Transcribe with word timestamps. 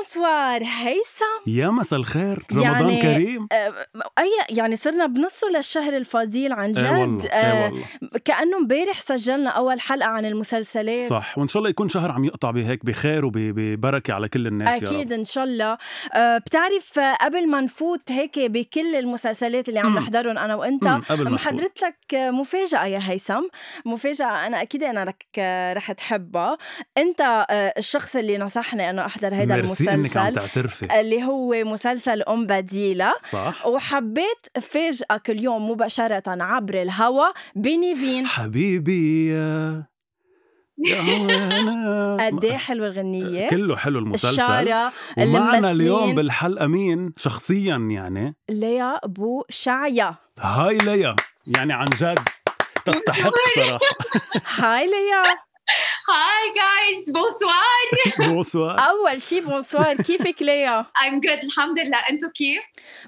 بونسوار. 0.00 0.62
هيثم 0.64 1.50
يا 1.50 1.68
مساء 1.70 1.98
الخير. 1.98 2.42
رمضان 2.52 2.64
يعني 2.90 3.00
كريم. 3.00 3.48
آه، 3.52 3.74
أي 4.18 4.30
يعني 4.50 4.76
صرنا 4.76 5.06
بنصه 5.06 5.48
للشهر 5.48 5.96
الفضيل 5.96 6.52
عن 6.52 6.72
جد. 6.72 6.84
إيه 6.84 6.90
والله 7.00 7.24
إيه 7.24 7.30
آه، 7.30 7.64
والله. 7.64 7.84
كأنه 8.24 8.56
امبارح 8.56 9.00
سجلنا 9.00 9.50
أول 9.50 9.80
حلقة 9.80 10.08
عن 10.08 10.24
المسلسلات. 10.26 11.10
صح 11.10 11.38
وإن 11.38 11.48
شاء 11.48 11.58
الله 11.58 11.70
يكون 11.70 11.88
شهر 11.88 12.10
عم 12.10 12.24
يقطع 12.24 12.50
بهيك 12.50 12.84
بخير 12.84 13.24
وببركة 13.24 14.14
على 14.14 14.28
كل 14.28 14.46
الناس 14.46 14.82
يا 14.82 14.88
أكيد 14.88 15.12
رب 15.12 15.18
إن 15.18 15.24
شاء 15.24 15.44
الله. 15.44 15.78
بتعرف 16.38 16.98
آه، 16.98 17.14
قبل 17.14 17.48
ما 17.48 17.60
نفوت 17.60 18.12
هيك 18.12 18.38
بكل 18.38 18.94
المسلسلات 18.96 19.68
اللي 19.68 19.80
عم. 19.80 19.98
نحضرهم 19.98 20.38
ما 21.20 21.24
تفوت. 21.26 21.34
محضرت 21.34 21.82
لك 21.82 22.14
آه، 22.14 22.30
مفاجأة 22.30 22.84
يا 22.86 23.00
هيثم 23.02 23.42
أكيد 24.62 24.82
أنا 24.82 25.04
رك 25.04 25.26
آه، 25.38 25.72
رح 25.74 25.92
تحبها. 25.92 26.56
آه، 27.50 27.74
الشخص 27.78 28.16
اللي 28.16 28.38
نصحني 28.38 28.90
أنه 28.90 29.06
أحضر 29.06 29.34
هيدا 29.34 29.56
ميرسي 29.96 30.08
إنك 30.08 30.16
عم 30.16 30.26
المسلسل 30.26 30.48
تعترفي. 30.48 31.00
اللي 31.00 31.24
هو 31.24 31.54
مسلسل 31.64 32.22
أم 32.22 32.46
بديلة. 32.46 33.14
صح. 33.30 33.66
وحبيت 33.66 34.46
فاجئك 34.60 35.30
اليوم 35.30 35.70
مباشرة 35.70 36.22
عبر 36.26 36.82
الهوا 36.82 37.26
بنيفين 37.54 38.26
حبيبي 38.26 39.34
قد 42.20 42.44
إيه 42.44 42.56
حلوة 42.56 42.86
الغنية. 42.86 43.48
كله 43.48 43.76
حلو 43.76 43.98
المسلسل. 43.98 44.28
الشارة 44.42 44.92
ومعنا 45.18 45.70
اليوم 45.70 46.14
بالحلقة 46.14 46.66
مين؟ 46.66 47.12
شخصيا 47.16 47.76
يعني. 47.76 48.36
ليا 48.50 49.00
بو 49.06 49.44
شعيا. 49.48 50.14
hi 50.38 50.78
ليا. 50.78 51.16
يعني 51.46 51.72
عن 51.72 51.84
جد 51.86 52.18
تستحق 52.84 53.32
صراحة. 53.56 53.78
hi 54.58 54.86
ليا. 54.86 55.49
hi 56.08 56.54
guys 56.56 57.10
bonsoir 57.10 58.28
bonsoir 58.32 58.78
أول 58.88 59.22
شي 59.22 59.40
bonsoir 59.40 59.96
كيفك 59.96 60.42
ليا؟ 60.42 60.82
I'm 60.82 61.26
good. 61.28 61.44
الحمد 61.44 61.78
لله. 61.78 61.98
أنتو 62.10 62.28
كيف؟ 62.30 62.62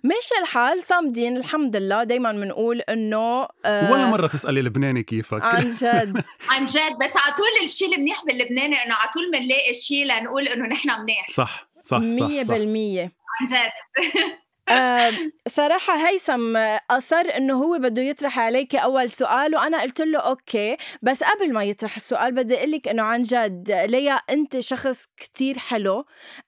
ماشي 0.05 0.35
الحال. 0.41 0.83
صامدين. 0.83 1.37
الحمد 1.37 1.77
لله. 1.77 2.05
دايما 2.05 2.33
بنقول 2.33 2.81
إنه 2.81 3.49
آه، 3.65 3.93
ولا 3.93 4.07
مرة 4.07 4.27
تسألي 4.27 4.63
لبناني 4.63 5.03
كيفك. 5.03 5.43
عن 5.45 5.71
جد. 5.71 6.25
عن 6.51 6.67
جد. 6.67 6.93
بس 7.01 7.17
على 7.17 7.35
طول 7.35 7.47
الشيء 7.65 7.95
المنيح 7.95 8.25
باللبناني 8.25 8.85
إنه 8.87 8.95
على 8.95 9.11
طول 9.11 9.31
بنلاقي 9.31 9.75
شيء 9.75 10.05
لنقول 10.05 10.49
إنه 10.49 10.67
نحن 10.67 10.89
منيح. 11.01 11.31
صح 11.31 11.69
صح 11.85 11.99
مية 11.99 12.41
صح, 12.43 12.49
صح. 12.49 12.55
بالمية. 12.55 13.03
عن 13.41 13.47
جد. 13.47 13.73
آه، 14.69 15.11
صراحة 15.49 16.09
هيثم 16.09 16.57
أصر 16.91 17.23
إنه 17.37 17.55
هو 17.55 17.79
بده 17.79 18.03
يطرح 18.03 18.39
عليك 18.39 18.77
أول 18.77 19.11
سؤال 19.11 19.55
وأنا 19.57 19.83
قلت 19.83 20.01
له 20.01 20.19
أوكي 20.19 20.77
بس 21.03 21.23
قبل 21.25 21.53
ما 21.53 21.65
يطرح 21.65 21.97
السؤال 21.97 22.33
بدي 22.35 22.57
أقول 22.59 22.71
لك 22.73 22.89
إنه 22.89 23.03
عن 23.03 23.23
جد 23.23 23.71
ليا 23.89 24.13
أنت 24.15 24.59
شخص 24.61 25.05
كتير 25.17 25.59
حلو. 25.59 26.05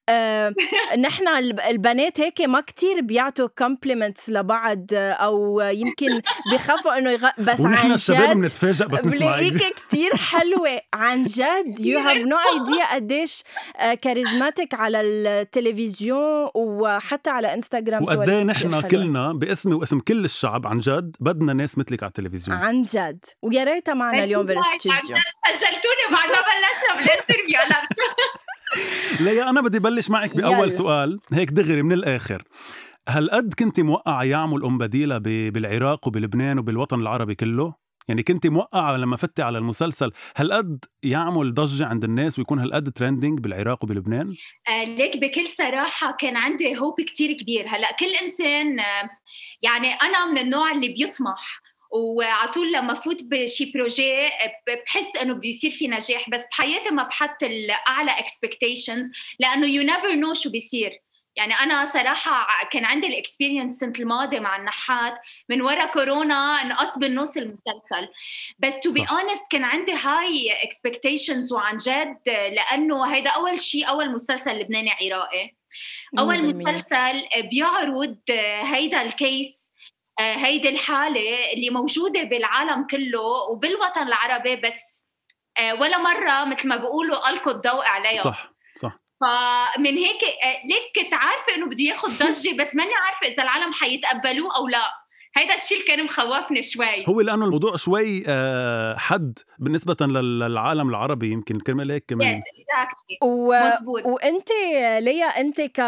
آه، 0.08 0.54
نحن 1.06 1.28
الب- 1.28 1.60
البنات 1.60 2.20
هيك 2.20 2.40
ما 2.40 2.60
كتير 2.60 3.00
بيعطوا 3.00 3.48
compliments 3.58 4.28
لبعض 4.30 4.86
آه، 4.94 5.12
أو 5.12 5.60
يمكن 5.60 6.20
بخافوا 6.52 6.98
إنه 6.98 7.10
يغ... 7.10 7.28
بس 7.38 7.60
ونحن 7.60 7.86
عن 7.86 7.92
الشباب 7.92 8.30
جد 8.30 8.36
بنتفاجئ 8.36 8.86
بس 8.86 9.00
بلاقيك 9.00 9.74
كتير 9.74 10.16
حلوة. 10.16 10.80
عن 10.94 11.24
جد 11.24 11.80
you 11.80 11.98
have 11.98 12.16
no 12.16 12.36
idea 12.38 12.94
قديش 12.94 13.42
آه، 13.76 13.94
charismatic 13.94 14.74
على 14.74 15.00
التلفزيون 15.00 16.48
وحتى 16.54 17.30
على 17.30 17.54
انستغرام 17.54 18.03
وقد 18.04 18.28
إيه 18.28 18.42
نحن. 18.44 18.80
كلنا 18.80 19.32
باسمي 19.32 19.74
واسم 19.74 20.00
كل 20.00 20.24
الشعب 20.24 20.66
عن 20.66 20.78
جد 20.78 21.16
بدنا 21.20 21.52
ناس 21.52 21.78
مثلك 21.78 22.02
على 22.02 22.08
التلفزيون 22.08 22.56
عن 22.56 22.82
جد 22.82 23.24
ويا 23.42 23.64
ريتها 23.64 23.94
معنا 23.94 24.24
اليوم 24.24 24.46
guys. 24.46 24.58
عن 24.58 25.00
جد 25.00 25.54
خجلتوني 25.54 26.04
بعد 26.12 26.28
ما 26.28 26.36
بلشنا 26.36 26.94
بال 27.04 27.14
interview 27.14 27.58
هلا 27.66 27.88
ليا 29.32 29.50
أنا 29.50 29.60
بدي 29.60 29.78
بلش 29.78 30.10
معك 30.10 30.36
بأول 30.36 30.58
يلا. 30.68 30.76
سؤال 30.76 31.20
هيك 31.32 31.50
دغري 31.50 31.82
من 31.82 31.92
الآخر 31.92 32.42
هل 33.08 33.30
قد 33.30 33.54
كنت 33.58 33.80
موقعة 33.80 34.22
يعمل 34.24 34.64
أم 34.64 34.78
بديلة 34.78 35.18
ب- 35.18 35.22
بالعراق 35.52 36.08
وبلبنان 36.08 36.58
وبالوطن 36.58 37.00
العربي 37.00 37.34
كله؟ 37.34 37.74
يعني 38.08 38.22
كنت 38.22 38.46
موقعة 38.46 38.96
لما 38.96 39.16
فتي 39.16 39.42
على 39.42 39.58
المسلسل 39.58 40.10
هل 40.36 40.52
قد 40.52 40.84
يعمل 41.02 41.54
ضجة 41.54 41.86
عند 41.86 42.04
الناس 42.04 42.38
ويكون 42.38 42.58
هالقد 42.58 42.92
trending 42.92 43.40
بالعراق 43.40 43.84
وبلبنان؟ 43.84 44.34
آه، 44.68 44.84
ليك 44.84 45.16
بكل 45.16 45.46
صراحة 45.46 46.16
كان 46.20 46.36
عندي 46.36 46.78
hope 46.78 47.00
كتير 47.00 47.32
كبير 47.32 47.64
هلأ 47.68 47.92
كل 48.00 48.14
إنسان 48.22 48.80
آه، 48.80 49.10
يعني 49.62 49.88
أنا 49.94 50.26
من 50.26 50.38
النوع 50.38 50.72
اللي 50.72 50.88
بيطمح 50.88 51.60
وعلى 51.90 52.50
طول 52.50 52.72
لما 52.72 52.94
فوت 52.94 53.22
بشي 53.22 53.72
projet 53.74 54.26
آه، 54.26 54.28
ب- 54.66 54.82
بحس 54.86 55.16
إنه 55.22 55.34
بده 55.34 55.48
يصير 55.48 55.70
في 55.70 55.88
نجاح 55.88 56.30
بس 56.30 56.40
بحياتي 56.50 56.90
ما 56.90 57.02
بحط 57.02 57.42
الأعلى 57.42 58.10
expectations 58.10 59.10
لأنه 59.40 59.66
you 59.66 59.82
never 59.82 60.14
know 60.14 60.34
شو 60.34 60.50
بيصير 60.50 61.03
يعني 61.36 61.54
أنا 61.54 61.90
صراحة 61.92 62.68
كان 62.70 62.84
عندي 62.84 63.06
ال 63.06 63.12
experience 63.12 63.74
السنة 63.74 63.92
الماضية 64.00 64.40
مع 64.40 64.56
النحات 64.56 65.18
من 65.48 65.62
ورا 65.62 65.86
كورونا 65.86 66.64
نقص 66.64 66.98
بالنص 66.98 67.36
المسلسل 67.36 68.08
بس 68.58 68.82
to 68.82 68.92
be. 68.92 69.06
honest 69.10 69.42
كان 69.50 69.64
عندي 69.64 69.92
هاي 69.92 70.52
expectations 70.62 71.52
وعن 71.52 71.76
جد 71.76 72.18
لأنه 72.26 73.14
هيدا 73.14 73.30
أول 73.30 73.60
شيء 73.60 73.88
أول 73.88 74.10
مسلسل 74.10 74.58
لبناني 74.58 74.90
عراقي 74.90 75.50
أول 76.18 76.36
100%. 76.36 76.56
مسلسل 76.56 77.22
بيعرض 77.50 78.18
هيدا 78.62 79.02
ال 79.02 79.16
case 79.16 79.72
هيدي 80.20 80.68
الحالة 80.68 81.52
اللي 81.52 81.70
موجودة 81.70 82.22
بالعالم 82.22 82.86
كله 82.86 83.22
وبالوطن 83.50 84.02
العربي 84.02 84.56
بس 84.56 85.08
ولا 85.80 85.98
مرة 85.98 86.44
مثل 86.44 86.68
ما 86.68 86.76
بيقولوا 86.76 87.28
ألقوا 87.30 87.52
الضوء 87.52 87.84
عليها 87.84 88.22
صح 88.22 88.53
فمن 89.24 89.98
هيك 89.98 90.24
آه، 90.24 90.66
ليك 90.66 90.92
كنت 90.96 91.14
عارفه 91.14 91.54
إنه 91.54 91.66
بده 91.66 91.84
ياخذ 91.84 92.18
ضجة 92.18 92.56
بس 92.56 92.74
ماني 92.74 92.94
عارفة 92.94 93.26
إذا 93.26 93.42
العالم 93.42 93.72
حيتقبلوه 93.72 94.56
أو 94.56 94.68
لا. 94.68 95.03
هيدا 95.36 95.54
الشيء 95.54 95.76
اللي 95.76 95.88
كان 95.88 96.04
مخوفني 96.04 96.62
شوي. 96.62 97.04
هو 97.08 97.20
لأنه 97.20 97.44
الموضوع 97.44 97.76
شوي 97.76 98.24
آه، 98.28 98.96
حد 98.96 99.38
بالنسبة 99.58 99.96
لل- 100.00 100.38
للعالم 100.40 100.88
العربي 100.88 101.30
يمكن 101.30 101.58
كرمال 101.60 101.90
هيك 101.90 102.04
كمان. 102.08 102.34
yes 102.36 102.42
exactly 102.42 103.18
و... 103.22 103.52
مزبوط 103.54 104.06
وأنت 104.06 104.48
ليا 105.04 105.26
أنت 105.26 105.60
ك 105.60 105.78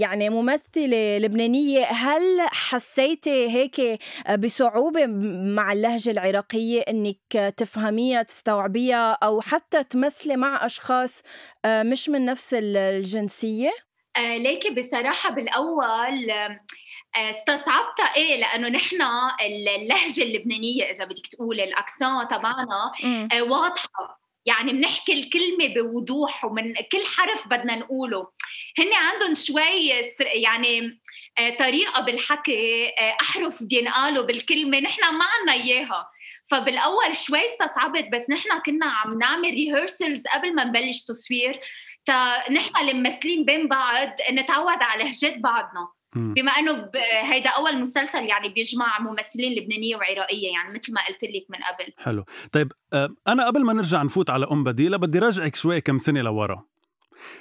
يعني 0.00 0.28
ممثلة 0.30 1.18
لبنانية 1.18 1.84
هل 1.84 2.40
حسيتي 2.52 3.48
هيك 3.50 4.00
بصعوبة 4.38 5.06
مع 5.54 5.72
اللهجة 5.72 6.10
العراقية 6.10 6.80
إنك 6.80 7.54
تفهميها 7.56 8.22
تستوعبيها 8.22 9.12
أو 9.12 9.40
حتى 9.40 9.84
تمثلي 9.84 10.36
مع 10.36 10.66
أشخاص 10.66 11.22
آه، 11.64 11.82
مش 11.82 12.08
من 12.08 12.24
نفس 12.24 12.54
ال- 12.54 12.76
الجنسية؟ 12.76 13.70
آه 14.16 14.36
ليكي 14.36 14.70
بصراحة 14.70 15.30
بالأول 15.30 16.30
آم، 16.30 16.50
آه، 16.52 16.60
استصعبتها 17.16 18.16
إيه 18.16 18.40
لأنه 18.40 18.68
نحن 18.68 19.02
اللهجة 19.76 20.22
اللبنانية 20.22 20.90
إذا 20.90 21.04
بدك 21.04 21.26
تقولي 21.26 21.64
الاكسون 21.64 22.28
تبعنا. 22.28 22.92
آه، 23.32 23.42
واضحة. 23.42 24.20
يعني 24.46 24.72
بنحكي 24.72 25.12
الكلمة 25.12 25.74
بوضوح 25.74 26.44
ومن 26.44 26.74
كل 26.74 27.04
حرف 27.16 27.48
بدنا 27.48 27.76
نقوله. 27.76 28.28
هن 28.78 28.92
عندهم 28.92 29.34
شوي 29.34 29.88
يعني 30.20 31.00
آه، 31.38 31.50
طريقة 31.50 32.02
بالحكي 32.02 32.88
آه، 32.88 33.16
أحرف 33.20 33.62
بينقالوا 33.62 34.24
بالكلمة. 34.24 34.80
نحن 34.80 35.00
ما 35.14 35.24
عنا 35.24 35.52
إياها. 35.52 36.10
فبالأول 36.50 37.16
شوي 37.16 37.44
استصعبت 37.44 38.08
بس 38.12 38.30
نحن 38.30 38.58
كنا 38.66 38.86
عم 38.86 39.18
نعمل 39.18 39.50
ريهرسلز 39.50 40.26
قبل 40.26 40.54
ما 40.54 40.64
نبلش 40.64 41.02
تصوير. 41.02 41.60
تا 42.04 42.50
نحن 42.52 42.88
الممثلين 42.88 43.44
بين 43.44 43.68
بعض 43.68 44.08
نتعود 44.30 44.82
على 44.82 45.04
لهجات 45.04 45.36
بعضنا. 45.36 45.88
بما 46.14 46.52
إنه 46.52 46.72
ب- 46.72 46.96
هيدا 47.24 47.50
أول 47.50 47.80
مسلسل 47.80 48.24
يعني 48.24 48.48
بيجمع 48.48 48.98
ممثلين 49.00 49.52
لبنانية 49.58 49.96
وعراقية 49.96 50.48
يعني 50.52 50.78
مثل 50.78 50.92
ما 50.92 51.00
قلت 51.08 51.24
لك 51.24 51.46
من 51.48 51.58
قبل. 51.58 51.92
حلو. 51.98 52.24
طيب 52.52 52.72
آه، 52.92 53.08
أنا 53.28 53.46
قبل 53.46 53.64
ما 53.64 53.72
نرجع 53.72 54.02
نفوت 54.02 54.30
على 54.30 54.46
أم 54.52 54.64
بديلة 54.64 54.96
بدي 54.96 55.18
رجعك 55.18 55.56
شوي 55.56 55.80
كم 55.80 55.98
سنة 55.98 56.22
لورا. 56.22 56.64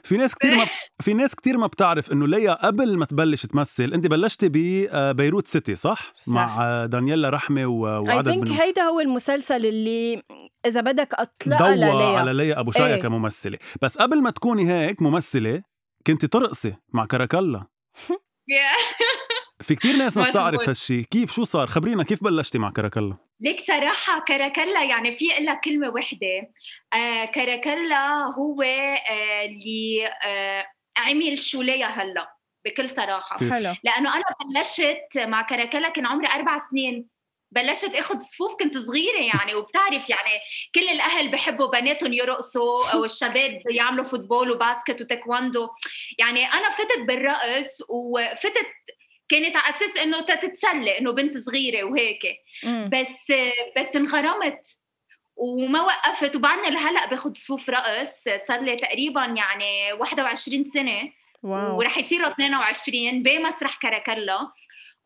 في 0.03 0.17
ناس 0.17 0.35
كتير 0.35 0.55
ما 0.55 0.65
في 1.05 1.13
ناس 1.13 1.35
كتير 1.35 1.57
ما 1.57 1.67
بتعرف 1.67 2.11
إنه 2.11 2.27
ليا 2.27 2.53
قبل 2.67 2.97
ما 2.97 3.05
تبلش 3.05 3.45
تمثل 3.45 3.93
أنت 3.93 4.07
بلشتي 4.07 4.49
ببيروت 4.53 5.47
سيتي 5.47 5.75
صح؟ 5.75 6.11
صح. 6.13 6.27
مع 6.33 6.65
آه، 6.65 6.85
دانييلا 6.85 7.29
رحمة 7.29 7.65
وعدد 7.65 8.31
ثينك 8.31 8.47
من 8.49 8.55
هيدا 8.55 8.81
هو 8.83 8.99
المسلسل 8.99 9.65
اللي 9.65 10.21
إذا 10.65 10.81
بدك 10.81 11.13
اطلق 11.13 11.57
ضوى 11.59 11.75
لليا 11.75 12.17
على 12.19 12.33
ليا 12.33 12.59
أبو 12.59 12.71
شاية 12.71 12.95
إيه. 12.95 13.01
كممثلة. 13.01 13.57
بس 13.81 13.97
قبل 13.97 14.21
ما 14.21 14.29
تكوني 14.29 14.71
هيك 14.73 15.01
ممثلة 15.01 15.61
كنت 16.07 16.25
ترقصي 16.25 16.73
مع 16.93 17.05
كراكلا 17.05 17.65
في 19.61 19.75
كتير 19.75 19.95
ناس 19.95 20.17
ما 20.17 20.29
بتعرف. 20.29 20.69
هالشي. 20.69 21.03
كيف؟ 21.03 21.33
شو 21.33 21.43
صار؟ 21.43 21.67
خبرينا 21.67 22.03
كيف 22.03 22.23
بلشتي 22.23 22.57
مع 22.57 22.71
كراكلا 22.71 23.17
ليك 23.41 23.59
صراحة 23.61 24.19
كراكلا 24.19 24.83
يعني 24.83 25.11
في 25.11 25.37
إلا 25.37 25.53
كلمة 25.53 25.89
وحدة. 25.89 26.51
آه 26.93 27.25
كراكلا 27.25 28.23
هو 28.37 28.61
آه 28.61 29.45
اللي 29.45 30.07
آه 30.25 30.65
عمل 30.97 31.39
شو 31.39 31.61
ليا 31.61 31.85
هلأ 31.87 32.33
بكل 32.65 32.89
صراحة؟ 32.89 33.37
حلو. 33.37 33.75
لأنه 33.83 34.15
أنا 34.15 34.23
بلشت 34.55 35.17
مع 35.17 35.41
كراكلا 35.41 35.89
كان 35.89 36.05
عمري 36.05 36.27
أربع 36.27 36.57
سنين. 36.71 37.16
بلشت 37.51 37.95
اخذ 37.95 38.17
صفوف 38.17 38.55
كنت 38.59 38.77
صغيرة 38.77 39.19
يعني 39.19 39.55
وبتعرف 39.55 40.09
يعني 40.09 40.39
كل 40.75 40.89
الأهل 40.89 41.31
بحبوا 41.31 41.67
بناتهم 41.67 42.13
يرقصوا 42.13 42.89
أو 42.93 43.05
الشباب 43.05 43.61
يعملوا 43.71 44.05
football 44.05 44.51
و 44.51 44.58
basket 44.58 45.01
وتايكواندو. 45.01 45.69
يعني 46.19 46.45
أنا 46.45 46.69
فتت 46.69 46.99
بالرقص 46.99 47.81
وفتت 47.89 48.67
كانت 49.29 49.55
على 49.55 49.75
أساس 49.75 49.97
إنه 49.97 50.21
تتسلى 50.21 50.97
إنه 50.99 51.11
بنت 51.11 51.37
صغيرة 51.37 51.83
وهيك. 51.83 52.37
بس 52.65 53.37
بس 53.77 53.95
انغرمت 53.95 54.59
وما 55.35 55.81
وقفت. 55.81 56.35
وبعدنا 56.35 56.67
لهلأ 56.67 57.07
باخذ 57.07 57.33
صفوف 57.33 57.69
رقص 57.69 58.23
صار 58.47 58.61
لي 58.61 58.75
تقريبا 58.75 59.25
يعني 59.25 59.93
21 59.93 60.71
سنة. 60.73 61.11
واو. 61.43 61.77
ورح 61.77 61.97
يصيروا 61.97 62.31
22 62.31 63.23
بمسرح 63.23 63.79
كراكلا 63.81 64.51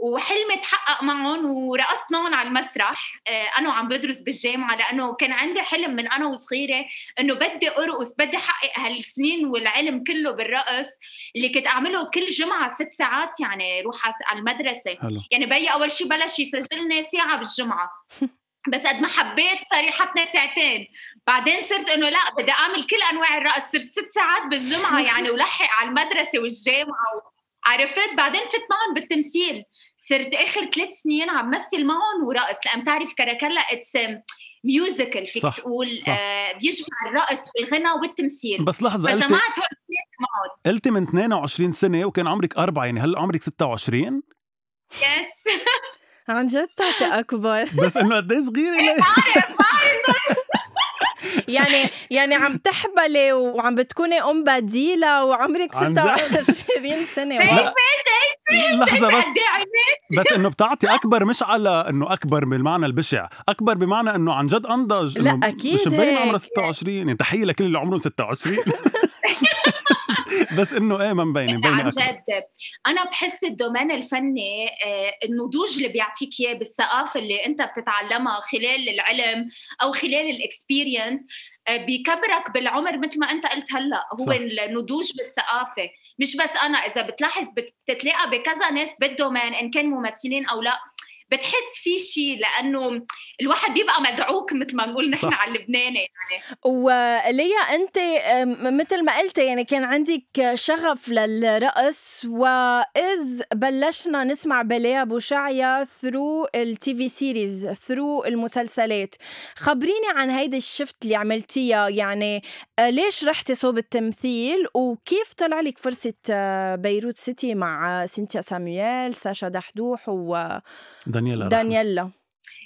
وحلمي 0.02 0.58
تحقق 0.62 1.04
معهم 1.04 1.46
ورقصت 1.46 2.12
معهم 2.12 2.34
على 2.34 2.48
المسرح. 2.48 3.22
آه، 3.28 3.48
أنا 3.58 3.70
وعم 3.70 3.88
بدرس 3.88 4.22
بالجامعة 4.22 4.76
لأنه 4.76 5.14
كان 5.14 5.32
عندي 5.32 5.62
حلم 5.62 5.96
من 5.96 6.08
أنا 6.08 6.28
وصغيرة 6.28 6.86
إنه 7.20 7.34
بدي 7.34 7.70
أرقص 7.70 8.16
بدي 8.18 8.38
أحقق 8.38 8.80
هالسنين 8.80 9.46
والعلم 9.46 10.04
كله 10.04 10.32
بالرقص 10.32 10.88
اللي 11.36 11.50
كنت 11.50 11.68
أعمله 11.68 12.10
كل 12.10 12.26
جمعة 12.26 12.76
ست 12.76 12.90
ساعات 12.92 13.40
يعني 13.40 13.82
روح 13.82 14.08
على 14.26 14.40
المدرسة. 14.40 14.98
حلو. 15.02 15.22
يعني 15.32 15.46
بيي 15.46 15.74
أول 15.74 15.92
شيء 15.92 16.08
بلش 16.08 16.40
يسجلني 16.40 17.08
ساعة 17.12 17.38
بالجمعة. 17.38 17.90
بس 18.72 18.88
قد 18.88 19.02
ما 19.02 19.08
حبيت 19.08 19.60
صار 19.72 19.84
يحطني 19.84 20.26
ساعتين. 20.34 20.88
بعدين 21.28 21.64
صرت 21.64 21.90
إنه 21.90 22.10
لا 22.10 22.20
بدي 22.38 22.52
أعمل 22.52 22.84
كل 22.84 22.98
أنواع 23.12 23.38
الرقص. 23.38 23.72
صرت 23.72 23.92
ست 23.92 24.10
ساعات 24.16 24.42
بالجمعة 24.50 25.00
يعني 25.00 25.30
ولحق 25.32 25.70
على 25.70 25.90
المدرسة 25.90 26.40
والجامعة 26.40 27.31
عرفت؟ 27.66 28.14
بعدين 28.18 28.42
فت 28.42 28.62
معهم 28.70 28.94
بالتمثيل. 28.96 29.64
صرت 30.10 30.34
آخر 30.34 30.70
ثلاث 30.76 30.90
سنين 31.04 31.30
عم 31.30 31.50
مثل 31.52 31.86
معهم 31.86 32.24
ورقص. 32.28 32.58
لأن 32.66 32.82
بتعرف 32.82 33.14
كراكلا 33.14 33.62
it's 33.72 33.94
musical 34.64 35.28
فيك 35.28 35.44
صح، 35.44 35.58
تقول 35.58 36.02
صح. 36.02 36.10
آه 36.10 36.54
بيجمع 36.54 36.98
الرقص 37.10 37.40
والغنى 37.60 37.92
والتمثيل. 38.02 38.66
بس 38.66 38.84
لحظة 38.84 39.10
قلتي 39.10 39.24
فجمعت 39.24 39.42
هول 39.60 39.66
الاثنين 39.72 40.08
معهم. 40.20 40.74
قلتي 40.76 40.92
من 40.92 41.04
22 41.04 41.72
سنة 41.72 42.06
وكان 42.06 42.28
عمرك 42.28 42.58
أربعة 42.58 42.86
يعني 42.86 43.00
هلا 43.00 43.20
عمرك 43.20 43.42
26 43.42 44.22
يس 44.94 45.04
عن 46.30 46.48
جد؟ 46.48 46.68
تعطي 46.78 47.06
أكبر. 47.06 47.64
بس 47.84 47.98
إنه 47.98 48.16
قد 48.16 48.32
إيه 48.32 48.40
صغيرة 48.44 48.76
ليه؟ 48.82 48.96
يعني 51.54 51.90
يعني 52.18 52.36
عم 52.36 52.58
تحبلي 52.58 53.34
وعم 53.34 53.76
بتكوني 53.76 54.22
أم 54.22 54.44
بديلة 54.44 55.26
وعمرك 55.26 55.76
عن 55.76 55.94
جد؟ 55.94 56.42
26 56.42 57.06
سنة. 57.16 57.40
لحظة 58.52 59.08
بس 59.08 59.14
عيني 59.54 60.20
بس 60.22 60.32
إنه 60.32 60.50
بتعطي 60.50 60.88
أكبر 60.88 61.26
مش 61.26 61.44
على 61.44 61.86
إنه 61.90 62.14
أكبر 62.14 62.46
بالمعنى 62.46 62.86
البشع 62.86 63.28
أكبر 63.50 63.74
بمعنى 63.74 64.16
إنه 64.16 64.34
عن 64.34 64.48
جد 64.48 64.66
أنضج 64.66 65.18
لا، 65.18 65.40
أكيد 65.44 65.74
مش 65.74 65.88
مبين 65.88 66.18
عمرها 66.18 66.34
هيك. 66.34 66.42
26 66.42 66.96
يعني 66.98 67.16
تحية 67.16 67.44
لكل 67.46 67.64
اللي 67.64 67.78
عمرهم 67.80 67.98
26 68.00 68.58
بس 70.58 70.74
إنه 70.74 71.02
إيه 71.02 71.14
ما 71.14 71.24
مبينه 71.24 71.58
مبينه 71.58 71.76
عن 71.76 71.88
جد. 71.88 72.24
أنا 72.88 73.04
بحس 73.06 73.44
ال 73.44 73.51
domain 73.51 73.92
الفني 73.92 74.68
آه، 74.86 75.12
النضوج 75.26 75.76
اللي 75.76 75.88
بيعطيك 75.88 76.30
إياه 76.40 76.54
بالثقافة 76.54 77.20
اللي 77.20 77.46
أنت 77.46 77.62
بتتعلمها 77.62 78.40
خلال 78.40 78.90
العلم 78.90 79.50
أو 79.82 79.92
خلال 79.92 80.30
ال 80.30 80.38
experience 80.38 81.22
بيكبرك 81.86 82.52
بالعمر 82.54 82.98
مثل 82.98 83.20
ما 83.20 83.32
أنت 83.32 83.46
قلت 83.46 83.74
هلأ. 83.74 84.04
هو 84.22 84.26
صح. 84.26 84.34
النضوج 84.36 85.12
بالثقافة. 85.18 85.90
مش 86.20 86.36
بس 86.36 86.50
أنا 86.64 86.78
إذا 86.78 87.02
بتلاحظ 87.02 87.46
بت- 87.58 87.76
بتتلاقى 87.88 88.30
بكذا 88.30 88.70
ناس 88.70 88.90
بال 89.00 89.13
domain 89.13 89.54
إن 89.54 89.72
كان 89.72 89.86
ممثلين 89.86 90.46
أو 90.48 90.62
لأ. 90.62 90.80
بتحس 91.32 91.80
في 91.84 92.00
شيء 92.00 92.40
لأنه 92.40 93.06
الواحد 93.42 93.74
بيبقى 93.74 94.02
مدعوك 94.02 94.54
مثل 94.54 94.76
ما 94.76 94.86
بنقول 94.86 95.10
نحن. 95.10 95.34
على 95.34 95.52
اللبناني 95.58 96.00
يعني 96.00 96.44
وليا 96.66 97.60
أنت 97.74 97.98
أم، 97.98 98.78
مثل 98.78 99.06
ما 99.06 99.18
قلتي 99.18 99.46
يعني 99.46 99.64
كان 99.64 99.84
عندك 99.84 100.52
شغف 100.54 101.10
للرقص 101.10 102.26
وإذ 102.26 103.42
بلشنا 103.54 104.24
نسمع 104.24 104.62
بليا 104.62 105.02
ابو 105.02 105.20
شعيا 105.20 105.84
through 105.84 106.48
ال 106.56 106.96
TV 106.96 107.10
series 107.10 107.68
through 107.88 108.26
المسلسلات 108.26 109.16
خبريني 109.56 110.08
عن 110.16 110.30
هيدي 110.30 110.58
ال 110.58 110.64
shift 110.64 110.96
اللي 111.04 111.16
عملتيها 111.16 111.90
يعني 111.90 112.44
آه، 112.80 112.90
ليش 112.90 113.26
رحتي 113.26 113.56
صوب 113.56 113.78
التمثيل 113.78 114.66
وكيف 114.74 115.34
طلع 115.34 115.60
لك 115.62 115.78
فرصة 115.78 116.14
آه، 116.30 116.76
بيروت 116.76 117.18
سيتي 117.18 117.56
مع 117.56 118.06
سينتيا 118.06 118.42
سامويل 118.42 119.14
ساشا 119.14 119.48
دحدوح 119.48 120.10
دانييلا 121.22 121.46
رحمة. 121.46 121.58
ودانييلا 121.60 122.12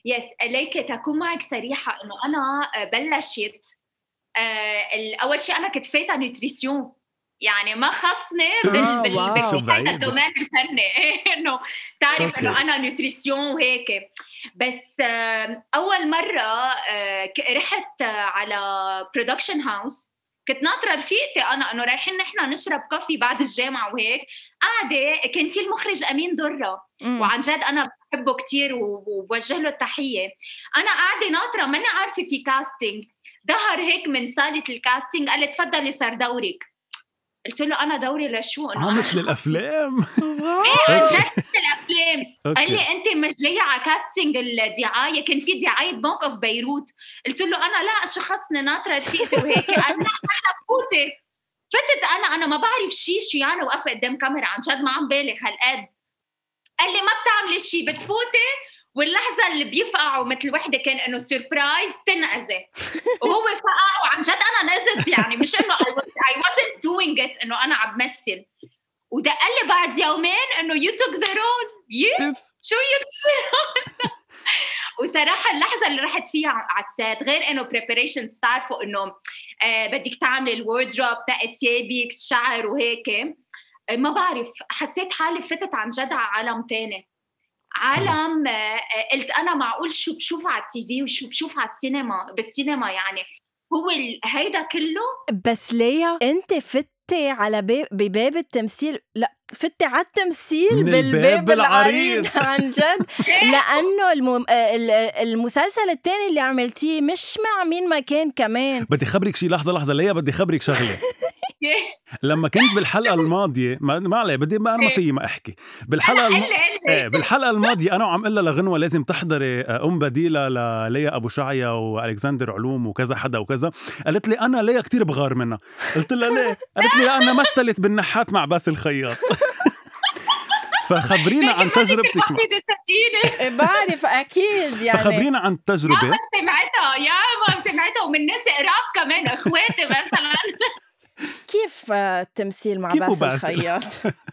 yes 0.05 0.23
ليك 0.43 0.73
تكون 0.73 1.19
معك 1.19 1.41
صريحة 1.41 1.97
إنه 2.03 2.13
أنا 2.25 2.71
آه، 2.75 2.83
بلشت 2.83 3.77
آه، 4.37 5.15
أول 5.23 5.39
شيء 5.39 5.55
أنا 5.55 5.67
كنت 5.67 5.85
فايتة 5.85 6.15
nutrition 6.15 6.91
يعني 7.41 7.75
ما 7.75 7.87
خصني 7.91 8.49
بال 8.63 8.75
آه، 8.77 9.01
بال. 9.01 9.61
بال-. 9.61 9.87
ال 9.89 9.95
domain 9.95 10.33
الفني 10.37 10.91
إنه 11.37 11.59
تعرف. 11.99 12.39
إنه 12.39 12.61
أنا 12.61 12.77
nutrition 12.77 13.39
وهيك 13.53 14.11
بس 14.55 14.99
آه، 14.99 15.63
أول 15.75 16.09
مرة 16.09 16.71
آه، 16.91 17.33
رحت 17.55 18.01
على 18.01 18.59
production 19.15 19.61
house 19.61 20.11
كنت 20.47 20.63
ناطرة 20.63 20.95
رفيقتي 20.95 21.41
أنا 21.41 21.71
أنه 21.71 21.83
رايحين 21.83 22.17
نحن 22.17 22.49
نشرب 22.49 22.81
coffee 22.89 23.17
بعد 23.17 23.41
الجامعة 23.41 23.93
وهيك. 23.93 24.21
قاعدة 24.61 25.31
كان 25.33 25.49
في 25.49 25.59
المخرج 25.59 26.03
أمين 26.03 26.35
درة. 26.35 26.85
وعن 27.03 27.39
جد 27.39 27.49
أنا 27.49 27.91
بحبه 28.11 28.33
كثير 28.35 28.75
وبوجه 28.75 29.57
له 29.57 29.69
التحية. 29.69 30.29
أنا 30.77 30.91
قاعدة 30.91 31.29
ناطرة 31.29 31.65
ماني 31.65 31.87
عارفة 31.87 32.27
في 32.29 32.43
casting 32.43 33.05
ظهر 33.47 33.79
هيك 33.79 34.07
من 34.07 34.31
صالة 34.31 34.63
ال 34.69 34.77
casting 34.77 35.29
قال 35.29 35.39
لي 35.39 35.47
تفضلي 35.47 35.91
صار 35.91 36.13
دورك. 36.13 36.74
قلت 37.45 37.61
له 37.61 37.83
أنا 37.83 37.97
دوري 37.97 38.27
لشو 38.27 38.69
انه 38.69 38.89
آه 38.89 38.93
مثل 38.93 39.19
الافلام 39.19 39.99
عن. 40.89 41.05
جد 41.05 41.25
مثل 41.37 41.57
الافلام 41.57 42.55
قال 42.55 42.71
لي 42.71 42.81
أنت 42.91 43.07
مش 43.15 43.35
جاية 43.39 43.61
على 43.61 43.83
casting 43.83 44.37
الدعاية 44.37 45.25
كان 45.25 45.39
في 45.39 45.53
دعاية 45.53 45.91
بنك 45.91 46.23
اوف 46.23 46.37
بيروت. 46.37 46.89
قلت 47.25 47.41
له 47.41 47.57
أنا 47.57 47.83
لا 47.83 48.11
شو 48.13 48.19
خصني 48.19 48.61
ناطرة 48.61 48.97
رفيقتي 48.97 49.35
وهيك. 49.35 49.71
قال 49.71 49.99
لا 49.99 50.11
أنا 50.25 50.51
فوتي 50.67 51.11
فتت 51.73 52.11
أنا 52.17 52.35
أنا 52.35 52.45
ما 52.45 52.57
بعرف 52.57 52.91
شيء 52.91 53.19
شو 53.31 53.37
يعني 53.37 53.63
واقفه 53.63 53.91
قدام 53.91 54.17
كاميرا. 54.17 54.45
عن 54.45 54.59
جد 54.59 54.81
ما 54.81 54.91
عم 54.91 55.07
بالغ 55.07 55.33
هالقد. 55.41 55.87
قال 56.79 56.93
لي 56.93 57.01
ما 57.01 57.11
بتعملي 57.21 57.59
شيء 57.59 57.91
بتفوتي؟ 57.91 58.47
واللحظة 58.95 59.47
اللي 59.51 59.63
بيفقعوا 59.63 60.25
مثل 60.25 60.53
وحدة 60.53 60.77
كان 60.77 60.97
إنه 60.97 61.19
surprise 61.19 61.93
تنقذي 62.05 62.67
وهو 63.21 63.45
فقع 63.47 64.03
وعن 64.03 64.21
جد 64.21 64.29
أنا 64.29 64.75
نزلت 64.75 65.07
يعني 65.07 65.37
مش 65.37 65.55
إنه 65.55 65.75
I 65.75 66.37
wasn't 66.37 66.81
doing 66.81 67.25
it 67.25 67.43
إنه 67.43 67.63
أنا 67.63 67.75
عم 67.75 67.97
بمثل 67.97 68.45
ودق 69.11 69.31
لي 69.31 69.67
بعد 69.69 69.97
يومين 69.97 70.47
إنه 70.59 70.73
the 70.73 71.27
role 71.27 71.75
yeah. 71.89 72.21
إف. 72.21 72.43
شو 72.61 72.75
the 72.75 73.45
role 73.55 74.09
وصراحة 75.03 75.51
اللحظة 75.51 75.87
اللي 75.87 76.01
رحت 76.01 76.27
فيها 76.27 76.49
على 76.49 76.85
ال 76.89 76.98
set 76.98 77.23
غير 77.23 77.49
إنه 77.49 77.63
preparations 77.63 78.39
تعرفوا 78.41 78.83
إنه 78.83 79.15
آه 79.63 79.87
بدك 79.87 80.15
تعملي 80.21 80.53
ال 80.53 80.60
wardrobe 80.60 81.17
تنقي 81.27 81.53
ثيابك 81.53 82.13
الشعر 82.13 82.67
وهيك 82.67 83.09
آه 83.89 83.95
ما 83.95 84.09
بعرف 84.09 84.49
حسيت 84.71 85.13
حالي 85.13 85.41
فتت 85.41 85.75
عن 85.75 85.89
جد 85.89 86.13
على 86.13 86.49
عالم 86.49 86.61
تاني 86.69 87.07
عالم 87.75 88.47
آه، 88.47 88.51
آه، 88.51 88.79
قلت 89.17 89.31
أنا 89.31 89.55
معقول 89.55 89.91
شو 89.91 90.15
بشوف 90.15 90.47
على 90.47 90.63
التي 90.63 90.85
في 90.87 91.03
وشو 91.03 91.27
بشوف 91.29 91.59
على 91.59 91.69
السينما 91.69 92.15
بالسينما 92.37 92.91
يعني. 92.91 93.21
هو 93.73 93.89
ال- 93.89 94.19
هيدا 94.25 94.61
كله؟ 94.61 95.41
بس 95.45 95.73
ليا 95.73 96.17
أنت 96.21 96.53
فتي 96.53 97.29
على 97.29 97.61
باب 97.61 97.87
بباب 97.91 98.37
التمثيل. 98.37 98.99
لا 99.15 99.31
فتي 99.53 99.85
على 99.85 100.01
التمثيل 100.05 100.75
من 100.75 100.83
بالباب 100.83 101.15
الباب 101.39 101.51
العريض 101.51 102.25
العريض. 102.25 102.27
عن 102.49 102.71
جد. 102.71 103.05
لأنه 103.51 104.11
الم... 104.13 104.45
آه، 104.49 104.75
ال- 104.75 104.91
المسلسل 105.29 105.89
الثاني 105.89 106.27
اللي 106.29 106.39
عملتيه 106.39 107.01
مش 107.01 107.37
مع 107.43 107.63
مين 107.63 107.89
ما 107.89 107.99
كان 107.99 108.31
كمان. 108.31 108.85
بدي 108.89 109.05
خبرك 109.05 109.35
شي 109.35 109.47
لحظة 109.47 109.71
لحظة 109.73 109.93
ليا 109.93 110.11
بدي 110.11 110.31
خبرك 110.31 110.61
شغلة. 110.61 110.97
لما 112.23 112.47
كنت 112.47 112.73
بالحلقة 112.75 113.13
الماضية 113.13 113.77
ما, 113.81 113.99
ما 113.99 114.17
عليه 114.17 114.35
بدي 114.35 114.59
ما 114.59 114.69
أنا 114.69 114.77
ما 114.83 114.89
إيه. 114.89 114.95
في 114.95 115.11
ما 115.11 115.25
أحكي. 115.25 115.55
بالحلقة 115.87 116.27
الم... 116.27 116.35
قلي 116.35 116.45
إيه 116.89 117.07
بالحلقة 117.07 117.49
الماضية 117.49 117.95
أنا 117.95 118.05
وعم 118.05 118.25
قلها 118.25 118.43
لغنوة 118.43 118.77
لازم 118.77 119.03
تحضري 119.03 119.61
آه، 119.61 119.85
أم 119.85 119.99
بديلة 119.99 120.49
لليا 120.49 121.15
أبو 121.15 121.27
شعيا 121.27 121.69
وألكسندر 121.69 122.51
علوم 122.51 122.87
وكذا 122.87 123.15
حدا 123.15 123.39
وكذا. 123.39 123.71
قالت 124.05 124.27
لي 124.27 124.35
أنا 124.39 124.61
ليا 124.61 124.81
كتير 124.81 125.03
بغار 125.03 125.35
منها. 125.35 125.57
قلت 125.95 126.13
لها 126.13 126.29
ليه؟ 126.29 126.57
قالت 126.77 126.95
لي 126.95 127.05
لانها 127.05 127.33
مثلت 127.33 127.81
بالنحات 127.81 128.33
مع 128.33 128.45
باسل 128.45 128.71
الخياط. 128.71 129.17
فخبرينا 130.89 131.51
عن 131.51 131.71
تجربتك 131.71 132.17
مع... 132.17 132.37
إيه، 133.39 133.57
بعرف 133.57 134.05
أكيد 134.05 134.81
يعني. 134.81 134.99
فخبرينا 134.99 135.39
عن 135.39 135.53
التجربه 135.53 136.07
يا 136.07 136.17
سمعتها 136.39 136.95
يا 136.95 137.11
ما 137.47 137.71
سمعتها. 137.71 138.03
ومن 138.03 138.25
ناس 138.25 138.41
قراب 138.57 139.05
كمان 139.05 139.27
إخواتي 139.27 139.85
مثلا. 139.85 140.33
كيف 141.47 141.91
التمثيل 141.91 142.81
مع 142.81 142.89
كيف 142.89 143.03
باسل؟ 143.03 143.25
الخياط 143.25 143.83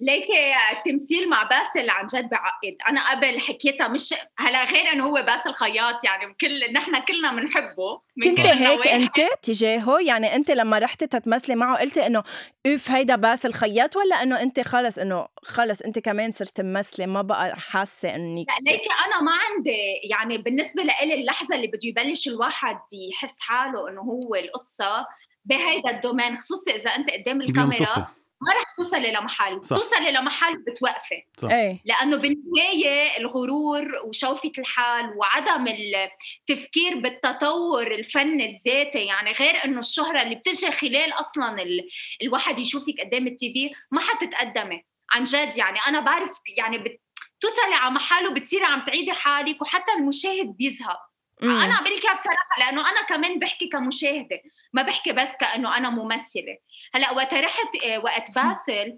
ليكي 0.00 0.52
التمثيل 0.72 1.28
مع 1.28 1.42
باسل 1.42 1.90
عن 1.90 2.06
جد 2.06 2.28
بعقد 2.28 2.76
أنا 2.88 3.10
قبل 3.10 3.40
حكيتها 3.40 3.88
مش 3.88 4.14
هلا 4.38 4.64
غير 4.64 4.92
إنه 4.92 5.06
هو 5.06 5.22
باسل 5.26 5.54
خياط 5.54 6.04
يعني 6.04 6.34
كل 6.40 6.72
نحن 6.72 7.00
كلنا 7.00 7.32
بنحبه 7.32 8.00
من 8.16 8.30
كنت 8.30 8.40
هيك. 8.40 8.86
أنت 8.86 9.16
تجاهه؟ 9.42 9.98
يعني 10.00 10.36
أنت 10.36 10.50
لما 10.50 10.78
رحتي 10.78 11.06
تتمثلي 11.06 11.54
معه 11.54 11.78
قلتي 11.78 12.06
إنه 12.06 12.22
أوف 12.66 12.90
هيدا 12.90 13.16
باسل 13.16 13.52
خياط 13.52 13.96
ولا 13.96 14.22
إنه 14.22 14.42
أنت 14.42 14.60
خلص 14.60 14.98
إنه 14.98 15.28
خلص 15.42 15.82
أنت 15.82 15.98
كمان 15.98 16.32
صرت 16.32 16.56
تمثلي 16.56 17.06
ما 17.06 17.22
بقى 17.22 17.56
حاسة 17.60 18.14
إنك 18.14 18.46
لا 18.48 18.70
ليكي 18.70 18.90
أنا 19.06 19.22
ما 19.22 19.32
عندي. 19.32 19.76
يعني 20.10 20.38
بالنسبة 20.38 20.82
لإلي 20.82 21.14
اللحظة 21.14 21.54
اللي 21.54 21.66
بده 21.66 21.78
يبلش 21.82 22.28
الواحد 22.28 22.78
يحس 23.10 23.40
حاله 23.40 23.88
إنه 23.88 24.00
هو 24.00 24.34
القصة 24.34 25.06
بهيدا 25.44 25.90
الدومين 25.90 26.36
خصوصا 26.36 26.70
إذا 26.70 26.90
أنت 26.90 27.10
قدام 27.10 27.40
الكاميرا 27.40 28.14
ما 28.40 28.52
رح 28.52 28.74
توصلي 28.76 29.12
لمحل 29.12 29.66
صح. 29.66 29.76
توصلي 29.76 30.12
لمحل 30.12 30.58
بتوقفي. 30.58 31.22
صح. 31.36 31.50
إيه. 31.50 31.80
لأنه 31.84 32.16
بالنهاية 32.16 33.18
الغرور 33.18 34.02
وشوفة 34.04 34.52
الحال 34.58 35.16
وعدم 35.16 35.66
التفكير 35.68 36.98
بالتطور 36.98 37.86
الفني 37.86 38.56
الذاتي 38.56 38.98
يعني 38.98 39.32
غير 39.32 39.64
إنه 39.64 39.78
الشهرة 39.78 40.22
اللي 40.22 40.34
بتجي 40.34 40.70
خلال 40.70 41.12
أصلا 41.12 41.62
ال... 41.62 41.88
الواحد 42.22 42.58
يشوفك 42.58 43.00
قدام 43.00 43.26
التي 43.26 43.52
في 43.52 43.70
ما 43.90 44.00
حتتقدمي. 44.00 44.84
عن 45.10 45.24
جد 45.24 45.56
يعني 45.56 45.78
أنا 45.88 46.00
بعرف 46.00 46.30
يعني 46.56 46.78
بت... 46.78 47.00
توصلي 47.40 47.74
على 47.74 47.94
محل 47.94 48.26
وبتصيري 48.28 48.64
عم 48.64 48.84
تعيدي 48.84 49.12
حالك 49.12 49.62
وحتى 49.62 49.92
المشاهد 49.98 50.56
بيزهق. 50.56 51.00
مم. 51.42 51.50
أنا 51.50 51.74
عم 51.74 51.84
لك 51.84 52.02
بصراحة 52.02 52.58
لأنه 52.58 52.90
أنا 52.90 53.02
كمان 53.08 53.38
بحكي 53.38 53.68
كمشاهدة 53.68 54.40
ما 54.72 54.82
بحكي 54.82 55.12
بس 55.12 55.28
كأنه 55.40 55.76
أنا 55.76 55.90
ممثلة. 55.90 56.58
هلأ 56.94 57.10
وقت 57.12 57.34
رحت 57.34 57.76
آه، 57.84 57.98
وقت 57.98 58.30
باسل 58.30 58.96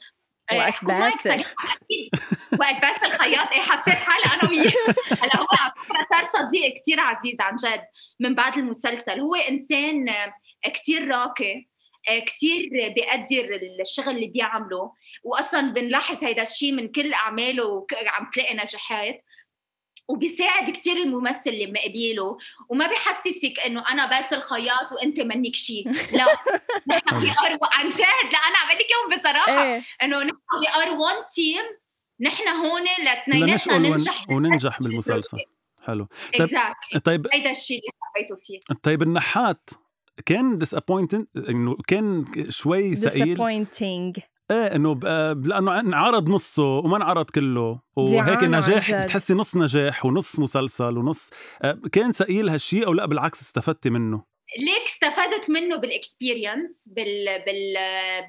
آه، 0.50 0.58
وقت 0.58 0.84
باسل. 0.84 1.44
وقت 2.60 2.80
باسل 2.82 3.18
خياط 3.18 3.52
إيه 3.52 3.60
حسيت 3.60 3.94
حالي 3.94 4.34
أنا 4.34 4.50
وياه. 4.50 4.72
هلأ 5.22 5.36
هو 5.36 5.46
على 5.60 5.72
فكرة 5.76 6.06
صار 6.10 6.42
صديق 6.42 6.74
كثير 6.80 7.00
عزيز 7.00 7.36
عن 7.40 7.54
جد 7.54 7.84
من 8.20 8.34
بعد 8.34 8.58
المسلسل. 8.58 9.20
هو 9.20 9.34
إنسان 9.34 10.06
كثير 10.64 11.08
راقي 11.08 11.66
كثير 12.26 12.68
بيقدر 12.70 13.60
الشغل 13.80 14.14
اللي 14.14 14.26
بيعمله. 14.26 14.92
واصلا 15.24 15.60
بنلاحظ 15.60 16.24
هيدا 16.24 16.42
الشيء 16.42 16.72
من 16.72 16.92
كل 16.92 17.14
أعماله 17.14 17.86
عم 18.06 18.30
تلاقي 18.34 18.54
نجاحات. 18.54 19.24
وبيساعد 20.08 20.70
كثير 20.70 20.96
الممثل 20.96 21.50
اللي 21.50 21.66
مقابله 21.66 22.38
وما 22.68 22.86
بحسسك 22.86 23.60
إنه 23.66 23.84
أنا 23.92 24.06
باسل 24.06 24.42
خياط 24.42 24.92
وأنت 24.92 25.20
منك 25.20 25.54
شيء 25.54 25.88
لا. 25.88 26.24
نحن 26.88 27.14
we 27.14 27.30
are 27.30 27.58
عن 27.72 27.88
جد. 27.88 28.00
لا 28.32 28.38
أنا 28.38 28.58
عم 28.58 28.76
لك 28.76 28.86
إياهم 28.90 29.20
بصراحة. 29.20 29.64
إيه. 29.64 29.82
إنه 30.02 30.18
نحن 30.18 30.36
we 30.60 30.82
are 30.82 30.98
one 30.98 31.26
team 31.34 31.64
نحن 32.20 32.48
هون 32.48 32.82
ون... 33.70 33.82
ننجح 33.82 34.30
وننجح 34.30 34.82
بالمسلسل. 34.82 35.38
حلو. 35.86 36.08
طيب 36.38 36.42
exactly 36.42 37.00
طيب 37.00 37.26
هيدا 37.32 37.50
الشيء 37.50 37.78
اللي 37.78 37.90
حبيته 38.00 38.36
فيه. 38.36 38.58
طيب 38.82 39.02
النحات 39.02 39.70
كان 40.26 40.58
disappointed 40.58 41.26
إنه 41.48 41.76
كان 41.86 42.24
شوي 42.48 42.96
ثقيل 42.96 43.38
disappointing. 43.38 44.22
إيه 44.50 44.66
إنه 44.76 44.94
ب- 44.94 45.46
لأنه 45.46 45.80
انعرض 45.80 46.28
نصه 46.28 46.64
وما 46.64 46.96
انعرض 46.96 47.30
كله. 47.30 47.80
وهيك 47.96 48.42
نجاح. 48.42 48.90
بتحسي 49.04 49.34
نص 49.34 49.56
نجاح 49.56 50.06
ونص 50.06 50.38
مسلسل 50.38 50.98
ونص. 50.98 51.30
آه، 51.62 51.78
كان 51.92 52.12
ثقيل 52.12 52.48
هالشيء 52.48 52.86
أو 52.86 52.92
لا؟ 52.92 53.06
بالعكس 53.06 53.40
استفدتي 53.42 53.90
منه. 53.90 54.36
ليك 54.58 54.82
استفدت 54.86 55.50
منه 55.50 55.76
بال 55.76 55.95
experience 55.95 56.88
بال 56.88 57.24
بال 57.46 57.74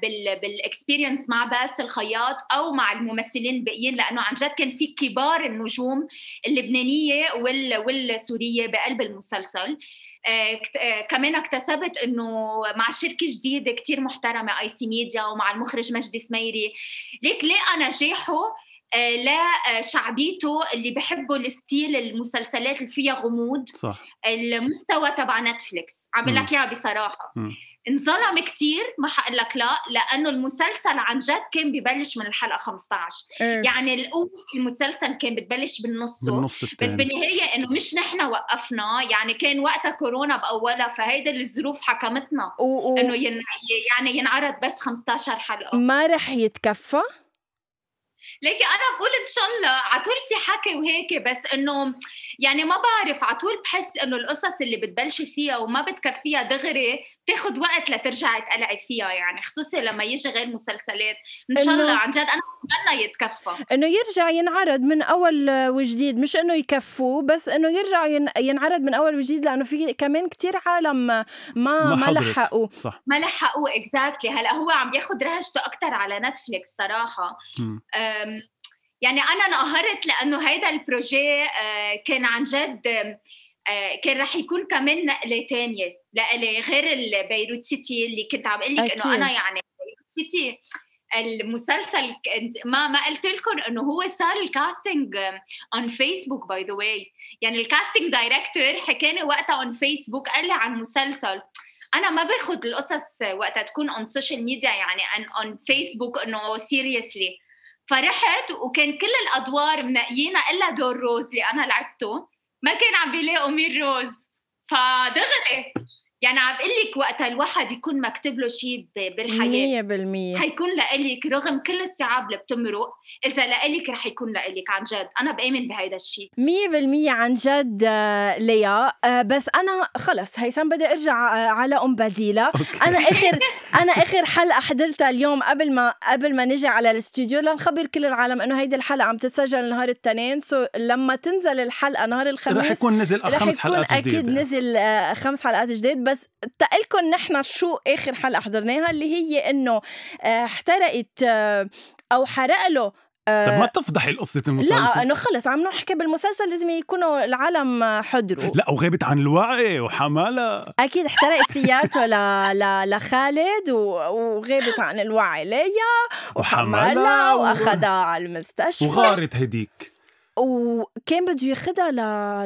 بال 0.02 0.40
بال 0.40 0.55
experience 0.55 1.28
مع 1.28 1.44
باسل 1.44 1.80
خياط 1.80 2.36
أو 2.52 2.72
مع 2.72 2.92
الممثلين 2.92 3.54
الباقيين 3.54 3.94
لأنه 3.96 4.20
عن 4.20 4.34
جد 4.34 4.50
كان 4.58 4.70
في 4.76 4.86
كبار 4.86 5.44
النجوم 5.44 6.06
اللبنانية 6.46 7.24
وال 7.42 7.76
والسورية 7.86 8.66
بقلب 8.66 9.00
المسلسل. 9.00 9.78
كمان 11.10 11.34
اكتسبت 11.34 11.98
إنه 11.98 12.60
مع 12.76 12.90
شركة 12.90 13.26
جديدة 13.28 13.72
كتير 13.72 14.00
محترمة 14.00 14.60
آي 14.60 14.68
سي 14.68 14.86
ميديا 14.86 15.24
ومع 15.24 15.50
المخرج 15.50 15.92
مجدي 15.92 16.18
سميري. 16.18 16.72
ليك 17.22 17.44
لقى 17.44 17.88
نجاحه 17.88 18.68
آه، 18.94 19.80
لشعبيته 19.80 20.60
اللي 20.74 20.90
بحبوا 20.90 21.36
ال 21.36 21.46
style 21.46 21.96
المسلسلات 21.96 22.76
اللي 22.76 22.92
فيها 22.92 23.14
غموض. 23.14 23.68
صح. 23.68 24.04
المستوى 24.26 25.10
تبع 25.10 25.40
نتفليكس. 25.40 26.08
عم. 26.14 26.28
لك 26.28 26.52
إياها 26.52 26.70
بصراحة. 26.70 27.32
مم. 27.36 27.56
انظلم 27.88 28.38
كتير 28.38 28.94
ما 28.98 29.08
حقول 29.08 29.36
لك 29.36 29.56
لا 29.56 29.70
لأنه 29.90 30.28
المسلسل 30.28 30.98
عن 30.98 31.18
جد 31.18 31.42
كان 31.52 31.72
ببلش 31.72 32.16
من 32.16 32.26
الحلقة 32.26 32.58
15 32.58 33.26
إيه. 33.40 33.62
يعني 33.64 33.94
القوه 33.94 34.30
المسلسل 34.54 35.12
كان 35.12 35.34
بتبلش 35.34 35.80
بالنص 35.80 36.24
بالنص 36.24 36.64
بس 36.64 36.72
الثاني 36.72 36.96
بالنهاية 36.96 37.54
إنه 37.54 37.70
مش 37.70 37.94
نحن 37.94 38.22
وقفنا 38.22 39.02
يعني 39.10 39.34
كان 39.34 39.60
وقتها 39.60 39.90
كورونا 39.90 40.36
بأولها 40.36 40.94
فهيدا 40.94 41.30
الظروف 41.30 41.80
حكمتنا 41.80 42.52
و... 42.58 42.64
و... 42.64 42.98
إنه 42.98 43.14
ين... 43.14 43.42
يعني 43.90 44.18
ينعرض 44.18 44.54
بس 44.62 44.80
15 44.80 45.32
حلقة. 45.38 45.78
ما 45.78 46.06
رح 46.06 46.30
يتكفى؟ 46.30 47.02
لكن 48.42 48.64
أنا 48.64 48.96
بقول 48.98 49.10
إن 49.20 49.26
شاء 49.34 49.44
الله 49.56 49.68
على 49.68 50.02
طول 50.02 50.14
في 50.28 50.50
حكي 50.50 50.74
وهيك 50.74 51.22
بس 51.22 51.54
إنه 51.54 51.94
يعني 52.38 52.64
ما 52.64 52.76
بعرف 52.76 53.24
على 53.24 53.36
طول 53.36 53.62
بحس 53.64 53.98
إنه 54.02 54.16
القصص 54.16 54.60
اللي 54.60 54.76
بتبلشي 54.76 55.26
فيها 55.26 55.56
وما 55.56 55.82
بتكفيها 55.82 56.42
دغري 56.42 57.04
بتاخد 57.28 57.58
وقت 57.58 57.90
لترجعي 57.90 58.40
تقلعي 58.40 58.78
فيها 58.78 59.12
يعني 59.12 59.42
خصوصا 59.42 59.78
لما 59.78 60.04
يجي 60.04 60.28
غير 60.28 60.46
مسلسلات. 60.46 61.16
إن 61.50 61.64
شاء 61.64 61.74
الله 61.74 61.92
عن 61.92 62.10
جد 62.10 62.18
أنا 62.18 62.42
بتمنى 62.64 63.04
يتكفى. 63.04 63.64
إنه 63.72 63.86
يرجع 63.86 64.30
ينعرض 64.30 64.80
من 64.80 65.02
أول 65.02 65.50
وجديد 65.68 66.18
مش 66.18 66.36
إنه 66.36 66.54
يكفوه 66.54 67.22
بس 67.22 67.48
إنه 67.48 67.68
يرجع 67.68 68.06
ين... 68.06 68.28
ينعرض 68.38 68.80
من 68.80 68.94
أول 68.94 69.16
وجديد 69.16 69.44
لأنه 69.44 69.64
في 69.64 69.92
كمان 69.92 70.28
كتير 70.28 70.52
عالم 70.66 71.06
ما 71.06 71.24
ما, 71.56 71.94
ما. 71.94 72.10
لحقوا 72.10 72.68
صح. 72.72 73.02
ما 73.06 73.18
لحقوه 73.18 73.70
exactly 73.76 74.30
هلأ 74.30 74.54
هو 74.54 74.70
عم 74.70 74.94
ياخد 74.94 75.22
رهجته 75.22 75.60
أكثر 75.60 75.94
على 75.94 76.20
نتفليكس 76.20 76.68
صراحة. 76.78 77.38
يعني 79.00 79.20
أنا 79.20 79.44
انقهرت 79.46 80.06
لأنه 80.06 80.48
هيدا 80.48 80.68
ال 80.68 80.79
projet 80.79 81.42
آه، 81.42 82.02
كان 82.06 82.24
عن 82.24 82.42
جد 82.42 82.82
كان 84.02 84.20
رح 84.20 84.36
يكون 84.36 84.66
كمان 84.66 85.06
نقلة 85.06 85.46
تانية 85.50 85.96
لإلي 86.12 86.60
غير 86.60 86.92
البيروت 86.92 87.62
سيتي 87.62 88.06
اللي 88.06 88.28
كنت 88.32 88.46
عم 88.46 88.60
أقول 88.60 88.76
لك 88.76 88.92
إنه 88.92 89.14
أنا. 89.14 89.32
يعني 89.32 89.60
بيروت 89.78 90.08
سيتي 90.08 90.58
المسلسل 91.16 92.14
ما 92.64 92.88
ما 92.88 93.06
قلت 93.06 93.26
لكم 93.26 93.58
إنه 93.68 93.82
هو 93.82 94.06
صار 94.18 94.36
ال 94.36 94.46
casting 94.46 95.16
on 95.74 95.88
فيسبوك 95.88 96.48
by 96.48 96.64
the 96.64 96.72
way 96.72 97.12
يعني 97.40 97.56
ال 97.56 97.63
casting 97.63 98.12
director 98.12 98.80
حكاني 98.88 99.22
وقتها 99.22 99.56
on 99.56 99.72
فيسبوك 99.72 100.28
قال 100.28 100.46
لي 100.46 100.52
عن 100.52 100.80
مسلسل. 100.80 101.40
أنا 101.94 102.10
ما 102.10 102.24
باخذ 102.24 102.66
القصص 102.66 103.22
وقتها 103.34 103.62
تكون 103.62 103.90
on 103.90 104.04
social 104.04 104.44
media 104.44 104.70
يعني 104.70 105.02
on 105.40 105.58
فيسبوك 105.66 106.18
إنه 106.18 106.56
seriously 106.56 107.38
فرحت 107.90 108.50
وكان 108.50 108.98
كل 108.98 109.06
الأدوار 109.22 109.82
منقيينا 109.82 110.40
إلا 110.50 110.70
دور 110.70 110.96
روز 110.96 111.24
اللي 111.24 111.42
أنا 111.42 111.66
لعبته. 111.66 112.28
ما 112.62 112.74
كان 112.74 112.94
عم 112.94 113.12
بيلاقوا 113.12 113.50
مين 113.50 113.82
روز. 113.82 114.14
فدغري 114.70 115.72
يعني 116.22 116.38
عم 116.38 116.56
بقول 116.56 116.70
لك 116.70 116.96
وقتها 116.96 117.26
الواحد 117.26 117.70
يكون 117.70 118.00
مكتوب 118.00 118.38
له 118.38 118.48
شيء 118.48 118.86
بالحياة. 118.96 119.48
مية 119.48 119.82
بالمية. 119.82 120.36
حيكون 120.36 120.68
لإلك 120.76 121.26
رغم 121.26 121.58
كل 121.58 121.80
الصعاب 121.80 122.26
اللي 122.26 122.36
بتمرق 122.36 122.90
إذا 123.26 123.46
لإلك 123.46 123.88
رح 123.88 124.06
يكون 124.06 124.32
لإلك 124.32 124.70
عن 124.70 124.82
جد. 124.82 125.08
أنا 125.20 125.32
بآمن 125.32 125.68
بهيدا 125.68 125.96
الشيء 125.96 126.30
مية 126.38 126.68
بالمية 126.68 127.10
عن 127.10 127.34
جد 127.34 127.84
آه، 127.86 128.38
ليا. 128.38 128.92
آه، 129.04 129.22
بس 129.22 129.50
أنا 129.54 129.88
خلص 129.96 130.38
هيثم 130.38 130.68
بدي 130.68 130.90
أرجع 130.90 131.36
آه، 131.36 131.48
على 131.48 131.74
أم 131.74 131.94
بديلة. 131.94 132.42
أوكي. 132.42 132.84
أنا 132.86 132.98
آخر 132.98 133.38
أنا 133.80 133.92
آخر 133.92 134.24
حلقة 134.24 134.60
حضرتها 134.60 135.10
اليوم 135.10 135.42
قبل 135.42 135.74
ما 135.74 135.94
قبل 136.12 136.36
ما 136.36 136.44
نجي 136.44 136.66
على 136.66 136.90
الاستوديو 136.90 137.40
لنخبر 137.40 137.86
كل 137.86 138.04
العالم 138.06 138.42
إنه 138.42 138.60
هيدي 138.60 138.76
الحلقة 138.76 139.06
عم 139.06 139.16
تتسجل 139.16 139.68
نهار 139.70 139.84
الاثنين 139.84 140.40
so 140.40 140.66
لما 140.76 141.16
تنزل 141.16 141.60
الحلقة 141.60 142.06
نهار 142.06 142.26
رح 142.26 142.28
الخميس 142.28 142.70
يكون 142.70 142.98
نزل 142.98 143.20
رح 143.24 143.38
خمس 143.38 143.58
حلقات 143.58 143.92
أكيد 143.92 144.08
جديده 144.08 144.40
نزل 144.40 144.78
خمس 145.14 145.44
حلقات 145.44 145.70
جديد. 145.70 146.07
بس 146.08 146.26
تقلكم 146.58 147.10
نحن 147.14 147.42
شو 147.42 147.78
آخر 147.86 148.14
حلقة 148.14 148.40
حضرناها 148.40 148.90
اللي 148.90 149.14
هي 149.14 149.50
إنه 149.50 149.80
آه، 150.22 150.44
احترقت 150.44 151.22
آه، 151.24 151.68
أو 152.12 152.26
حرق 152.26 152.68
له 152.68 152.92
طب 153.28 153.58
ما 153.58 153.70
تفضحي 153.74 154.14
قصة 154.14 154.42
المسلسل. 154.48 154.74
لا 154.74 155.02
إنه 155.02 155.14
خلص 155.14 155.46
عم 155.46 155.60
نحكي 155.62 155.94
بالمسلسل 155.94 156.48
لازم 156.50 156.70
يكونوا 156.70 157.24
العالم 157.24 157.84
حضروا. 158.02 158.52
لا 158.54 158.70
وغابت 158.70 159.04
عن 159.04 159.18
الوعي 159.18 159.80
وحمالة. 159.80 160.72
أكيد 160.78 161.06
احترقت 161.06 161.52
سيارته 161.52 162.06
ل... 162.06 162.10
ل... 162.58 162.90
لخالد 162.90 163.70
و... 163.70 163.78
وغابت 163.90 164.80
عن 164.80 165.00
الوعي 165.00 165.44
ليا 165.44 165.94
وحمالها 166.36 167.34
وأخذها 167.34 167.88
على 167.88 168.24
المستشفى. 168.24 168.84
وغارت 168.84 169.36
هديك. 169.36 169.97
وكان 170.38 171.24
بده 171.24 171.46
ياخذها 171.46 171.90
ل... 171.90 171.96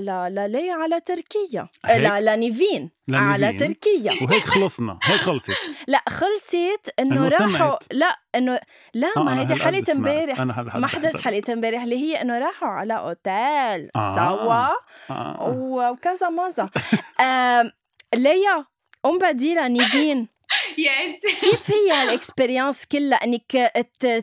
ل... 0.04 0.34
لليا 0.34 0.74
على 0.74 1.00
تركيا. 1.00 1.68
ل... 1.88 2.24
لنيفين 2.24 2.90
على 3.12 3.52
تركيا. 3.52 4.12
وهيك 4.22 4.44
خلصنا 4.44 4.98
هيك 5.02 5.20
خلصت. 5.30 5.50
لا 5.86 6.02
خلصت 6.08 6.94
إنه 6.98 7.28
راحوا 7.28 7.76
لا 7.92 8.16
انه 8.34 8.60
لا 8.94 9.12
آه 9.16 9.22
ما 9.22 9.40
هيدي 9.40 9.54
حلقة 9.54 9.92
امبارح. 9.92 10.40
ما 10.76 10.86
حضرت 10.86 11.20
حلقة 11.20 11.52
امبارح 11.52 11.82
اللي 11.82 11.96
هي 11.96 12.22
إنه 12.22 12.38
راحوا 12.38 12.68
على 12.68 12.98
أوتيل 12.98 13.90
آه. 13.96 14.16
سوا 14.16 14.68
آه. 15.10 15.48
وكذا 15.50 16.28
آه 17.20 17.72
ليا 18.14 18.64
ام 19.06 19.18
بديله 19.18 19.68
نيفين 19.68 20.28
yes 20.78 21.32
كيف 21.40 21.70
هي 21.70 22.02
ال 22.02 22.10
experience 22.10 22.84
كلها؟ 22.84 23.24
إنك 23.24 23.72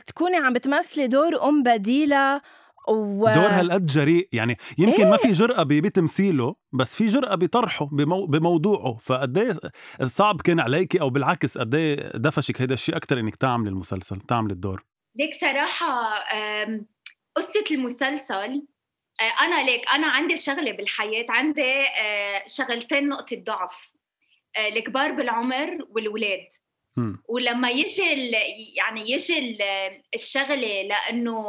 تكوني 0.07 0.37
عم 0.37 0.53
بتمثلي 0.53 1.07
دور 1.07 1.43
ام 1.43 1.63
بديله 1.63 2.41
و... 2.89 3.25
دور 3.25 3.47
هالقد 3.49 3.85
جريء. 3.85 4.29
يعني 4.31 4.57
يمكن 4.77 5.03
إيه؟ 5.03 5.09
ما 5.11 5.17
في 5.17 5.31
جرأة 5.31 5.63
بتمثيله 5.63 6.55
بس 6.73 6.95
في 6.95 7.05
جرأة 7.05 7.35
بطرحه 7.35 7.85
بمو... 7.85 8.25
بموضوعه. 8.25 8.97
فقد 8.97 9.59
صعب 10.03 10.41
كان 10.41 10.59
عليكي 10.59 11.01
أو 11.01 11.09
بالعكس 11.09 11.57
قد 11.57 11.69
دفشك 12.15 12.61
هيدا 12.61 12.73
الشيء 12.73 12.97
أكثر 12.97 13.19
إنك 13.19 13.35
تعملي 13.35 13.69
المسلسل 13.69 14.21
تعملي 14.21 14.53
الدور؟ 14.53 14.85
ليك 15.15 15.33
صراحة 15.41 16.13
قصة 17.35 17.63
المسلسل 17.71 18.67
أنا 19.41 19.63
ليك 19.65 19.89
أنا 19.93 20.07
عندي 20.07 20.37
شغلة 20.37 20.71
بالحياة 20.71 21.25
عندي 21.29 21.73
شغلتين 22.47 23.09
نقطة 23.09 23.43
ضعف 23.43 23.91
الكبار 24.75 25.11
بالعمر 25.11 25.77
والولاد. 25.89 26.47
ولما 27.29 27.69
يجي 27.69 28.31
يعني 28.75 29.11
يجي 29.11 29.57
الشغلة 30.15 30.81
لأنه 30.81 31.45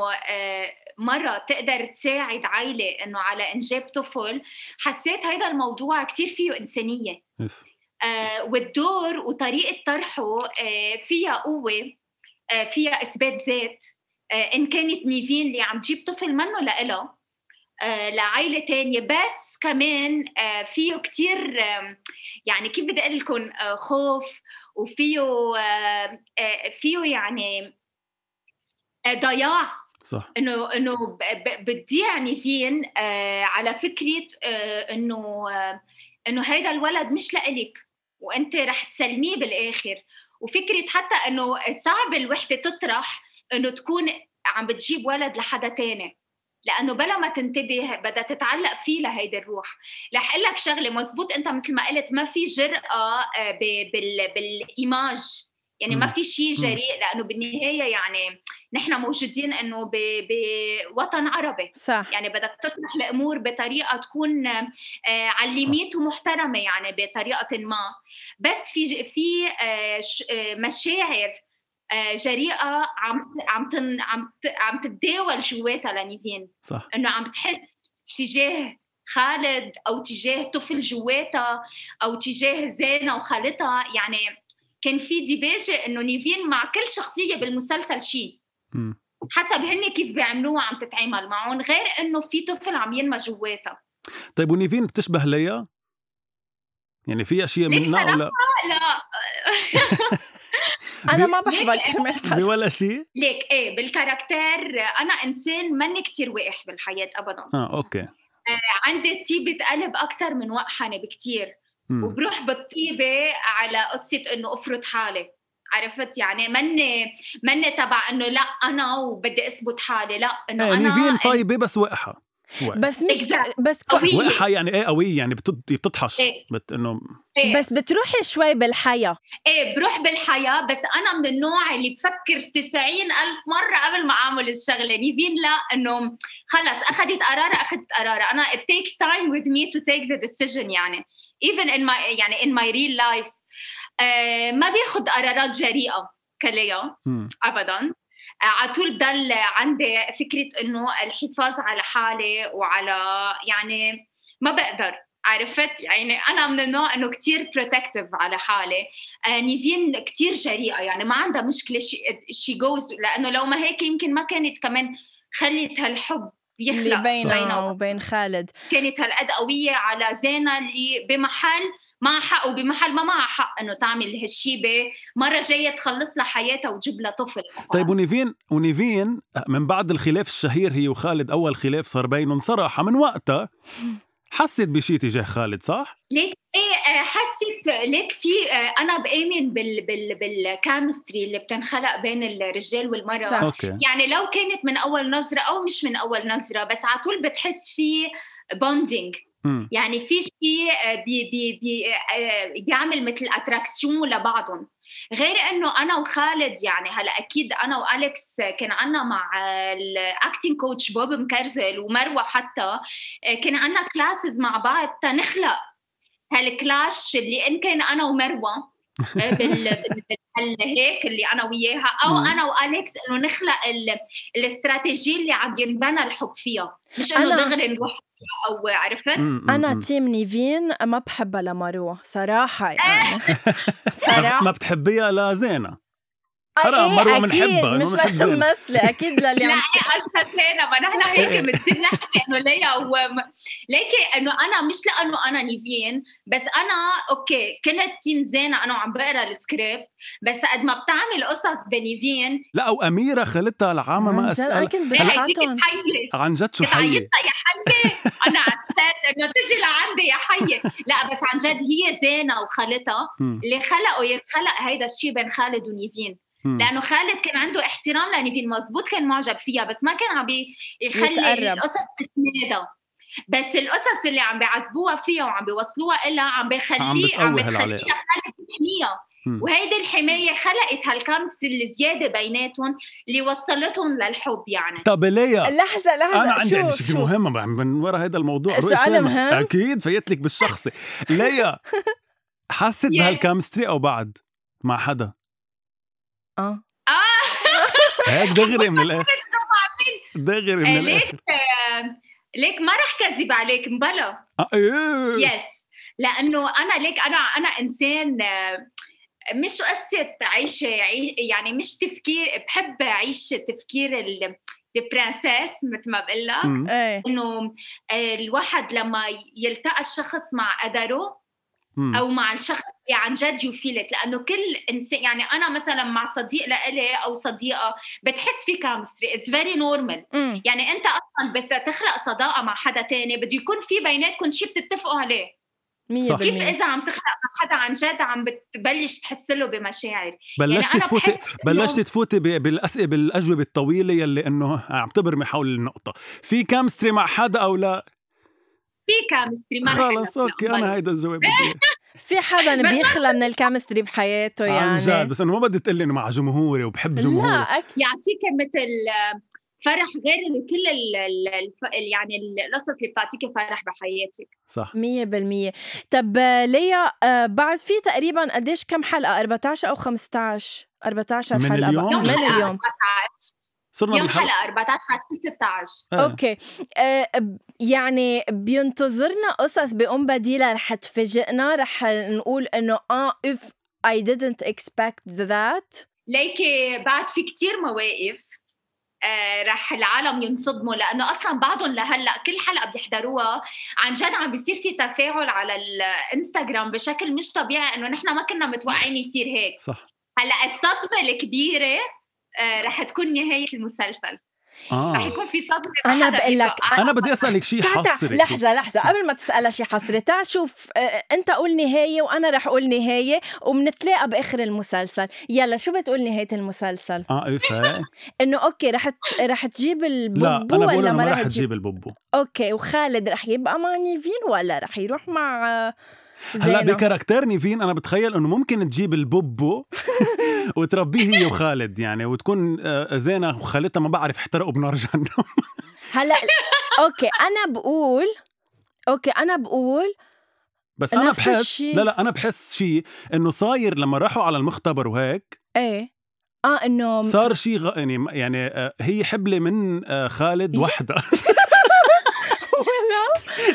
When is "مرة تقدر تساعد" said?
1.00-2.45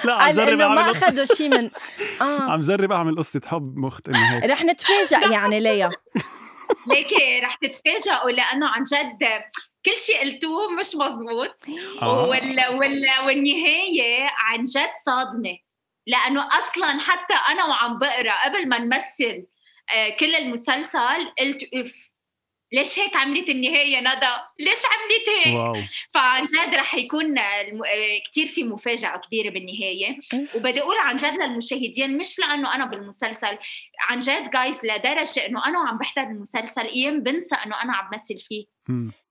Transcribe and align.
لا 0.03 0.13
عم 0.13 0.31
جرب 0.31 0.47
إنه 0.47 0.67
ما 0.67 0.91
أخذوا 0.91 1.25
شيء 1.25 1.49
من 1.49 1.69
آه. 2.21 2.51
عم 2.51 2.61
جرب 2.61 2.91
أعمل 2.91 3.15
قصة 3.15 3.41
حب 3.45 3.77
مخت 3.77 4.09
إنه 4.09 4.35
هيك. 4.35 4.45
رح 4.45 4.63
نتفاجئ 4.63 5.31
يعني 5.31 5.59
ليا. 5.59 5.89
ليكي 6.91 7.39
رح 7.39 7.55
تتفاجئوا 7.55 8.31
لأنه 8.31 8.67
عن 8.67 8.83
جد 8.83 9.23
كل 9.85 9.97
شيء 10.05 10.19
قلتوه 10.19 10.71
مش 10.71 10.95
مزبوط 10.95 11.55
آه. 12.01 12.27
وال... 12.27 12.59
وال... 12.79 13.05
والنهاية 13.25 14.27
عن 14.37 14.63
جد 14.63 14.91
صادمة. 15.05 15.57
لأنه 16.07 16.47
أصلا 16.47 16.99
حتى 16.99 17.33
أنا 17.49 17.65
وعم 17.65 17.99
بقرأ 17.99 18.43
قبل 18.45 18.69
ما 18.69 18.79
نمثل 18.79 19.45
آه، 19.93 20.09
كل 20.19 20.35
المسلسل 20.35 21.31
قلت 21.39 21.63
اف 21.73 21.93
ليش 22.73 22.99
هيك 22.99 23.15
عملت 23.15 23.49
النهاية 23.49 23.99
ندى؟ 23.99 24.35
ليش 24.59 24.79
عملت 24.85 25.45
هيك؟ 25.45 25.55
واو 25.55 25.83
فعن 26.13 26.45
جد 26.45 26.75
رح 26.75 26.95
يكون 26.95 27.25
الم... 27.39 27.81
كثير 28.31 28.47
في 28.47 28.63
مفاجأة 28.63 29.17
كبيرة 29.17 29.49
بالنهاية 29.49 30.17
وبدي 30.55 30.81
أقول 30.81 30.97
عن 30.97 31.15
جد 31.15 31.33
للمشاهدين 31.33 32.17
مش 32.17 32.39
لأنه 32.39 32.75
أنا 32.75 32.85
بالمسلسل 32.85 33.57
عن 34.09 34.19
جد 34.19 34.49
جايز 34.49 34.85
لدرجة 34.85 35.45
إنه 35.45 35.65
أنا 35.65 35.79
وعم 35.79 35.97
بحضر 35.97 36.21
المسلسل 36.23 36.81
أيام 36.81 37.23
بنسى 37.23 37.55
إنه 37.55 37.83
أنا 37.83 37.93
عم 37.95 38.09
بمثل 38.09 38.39
فيه. 38.39 38.74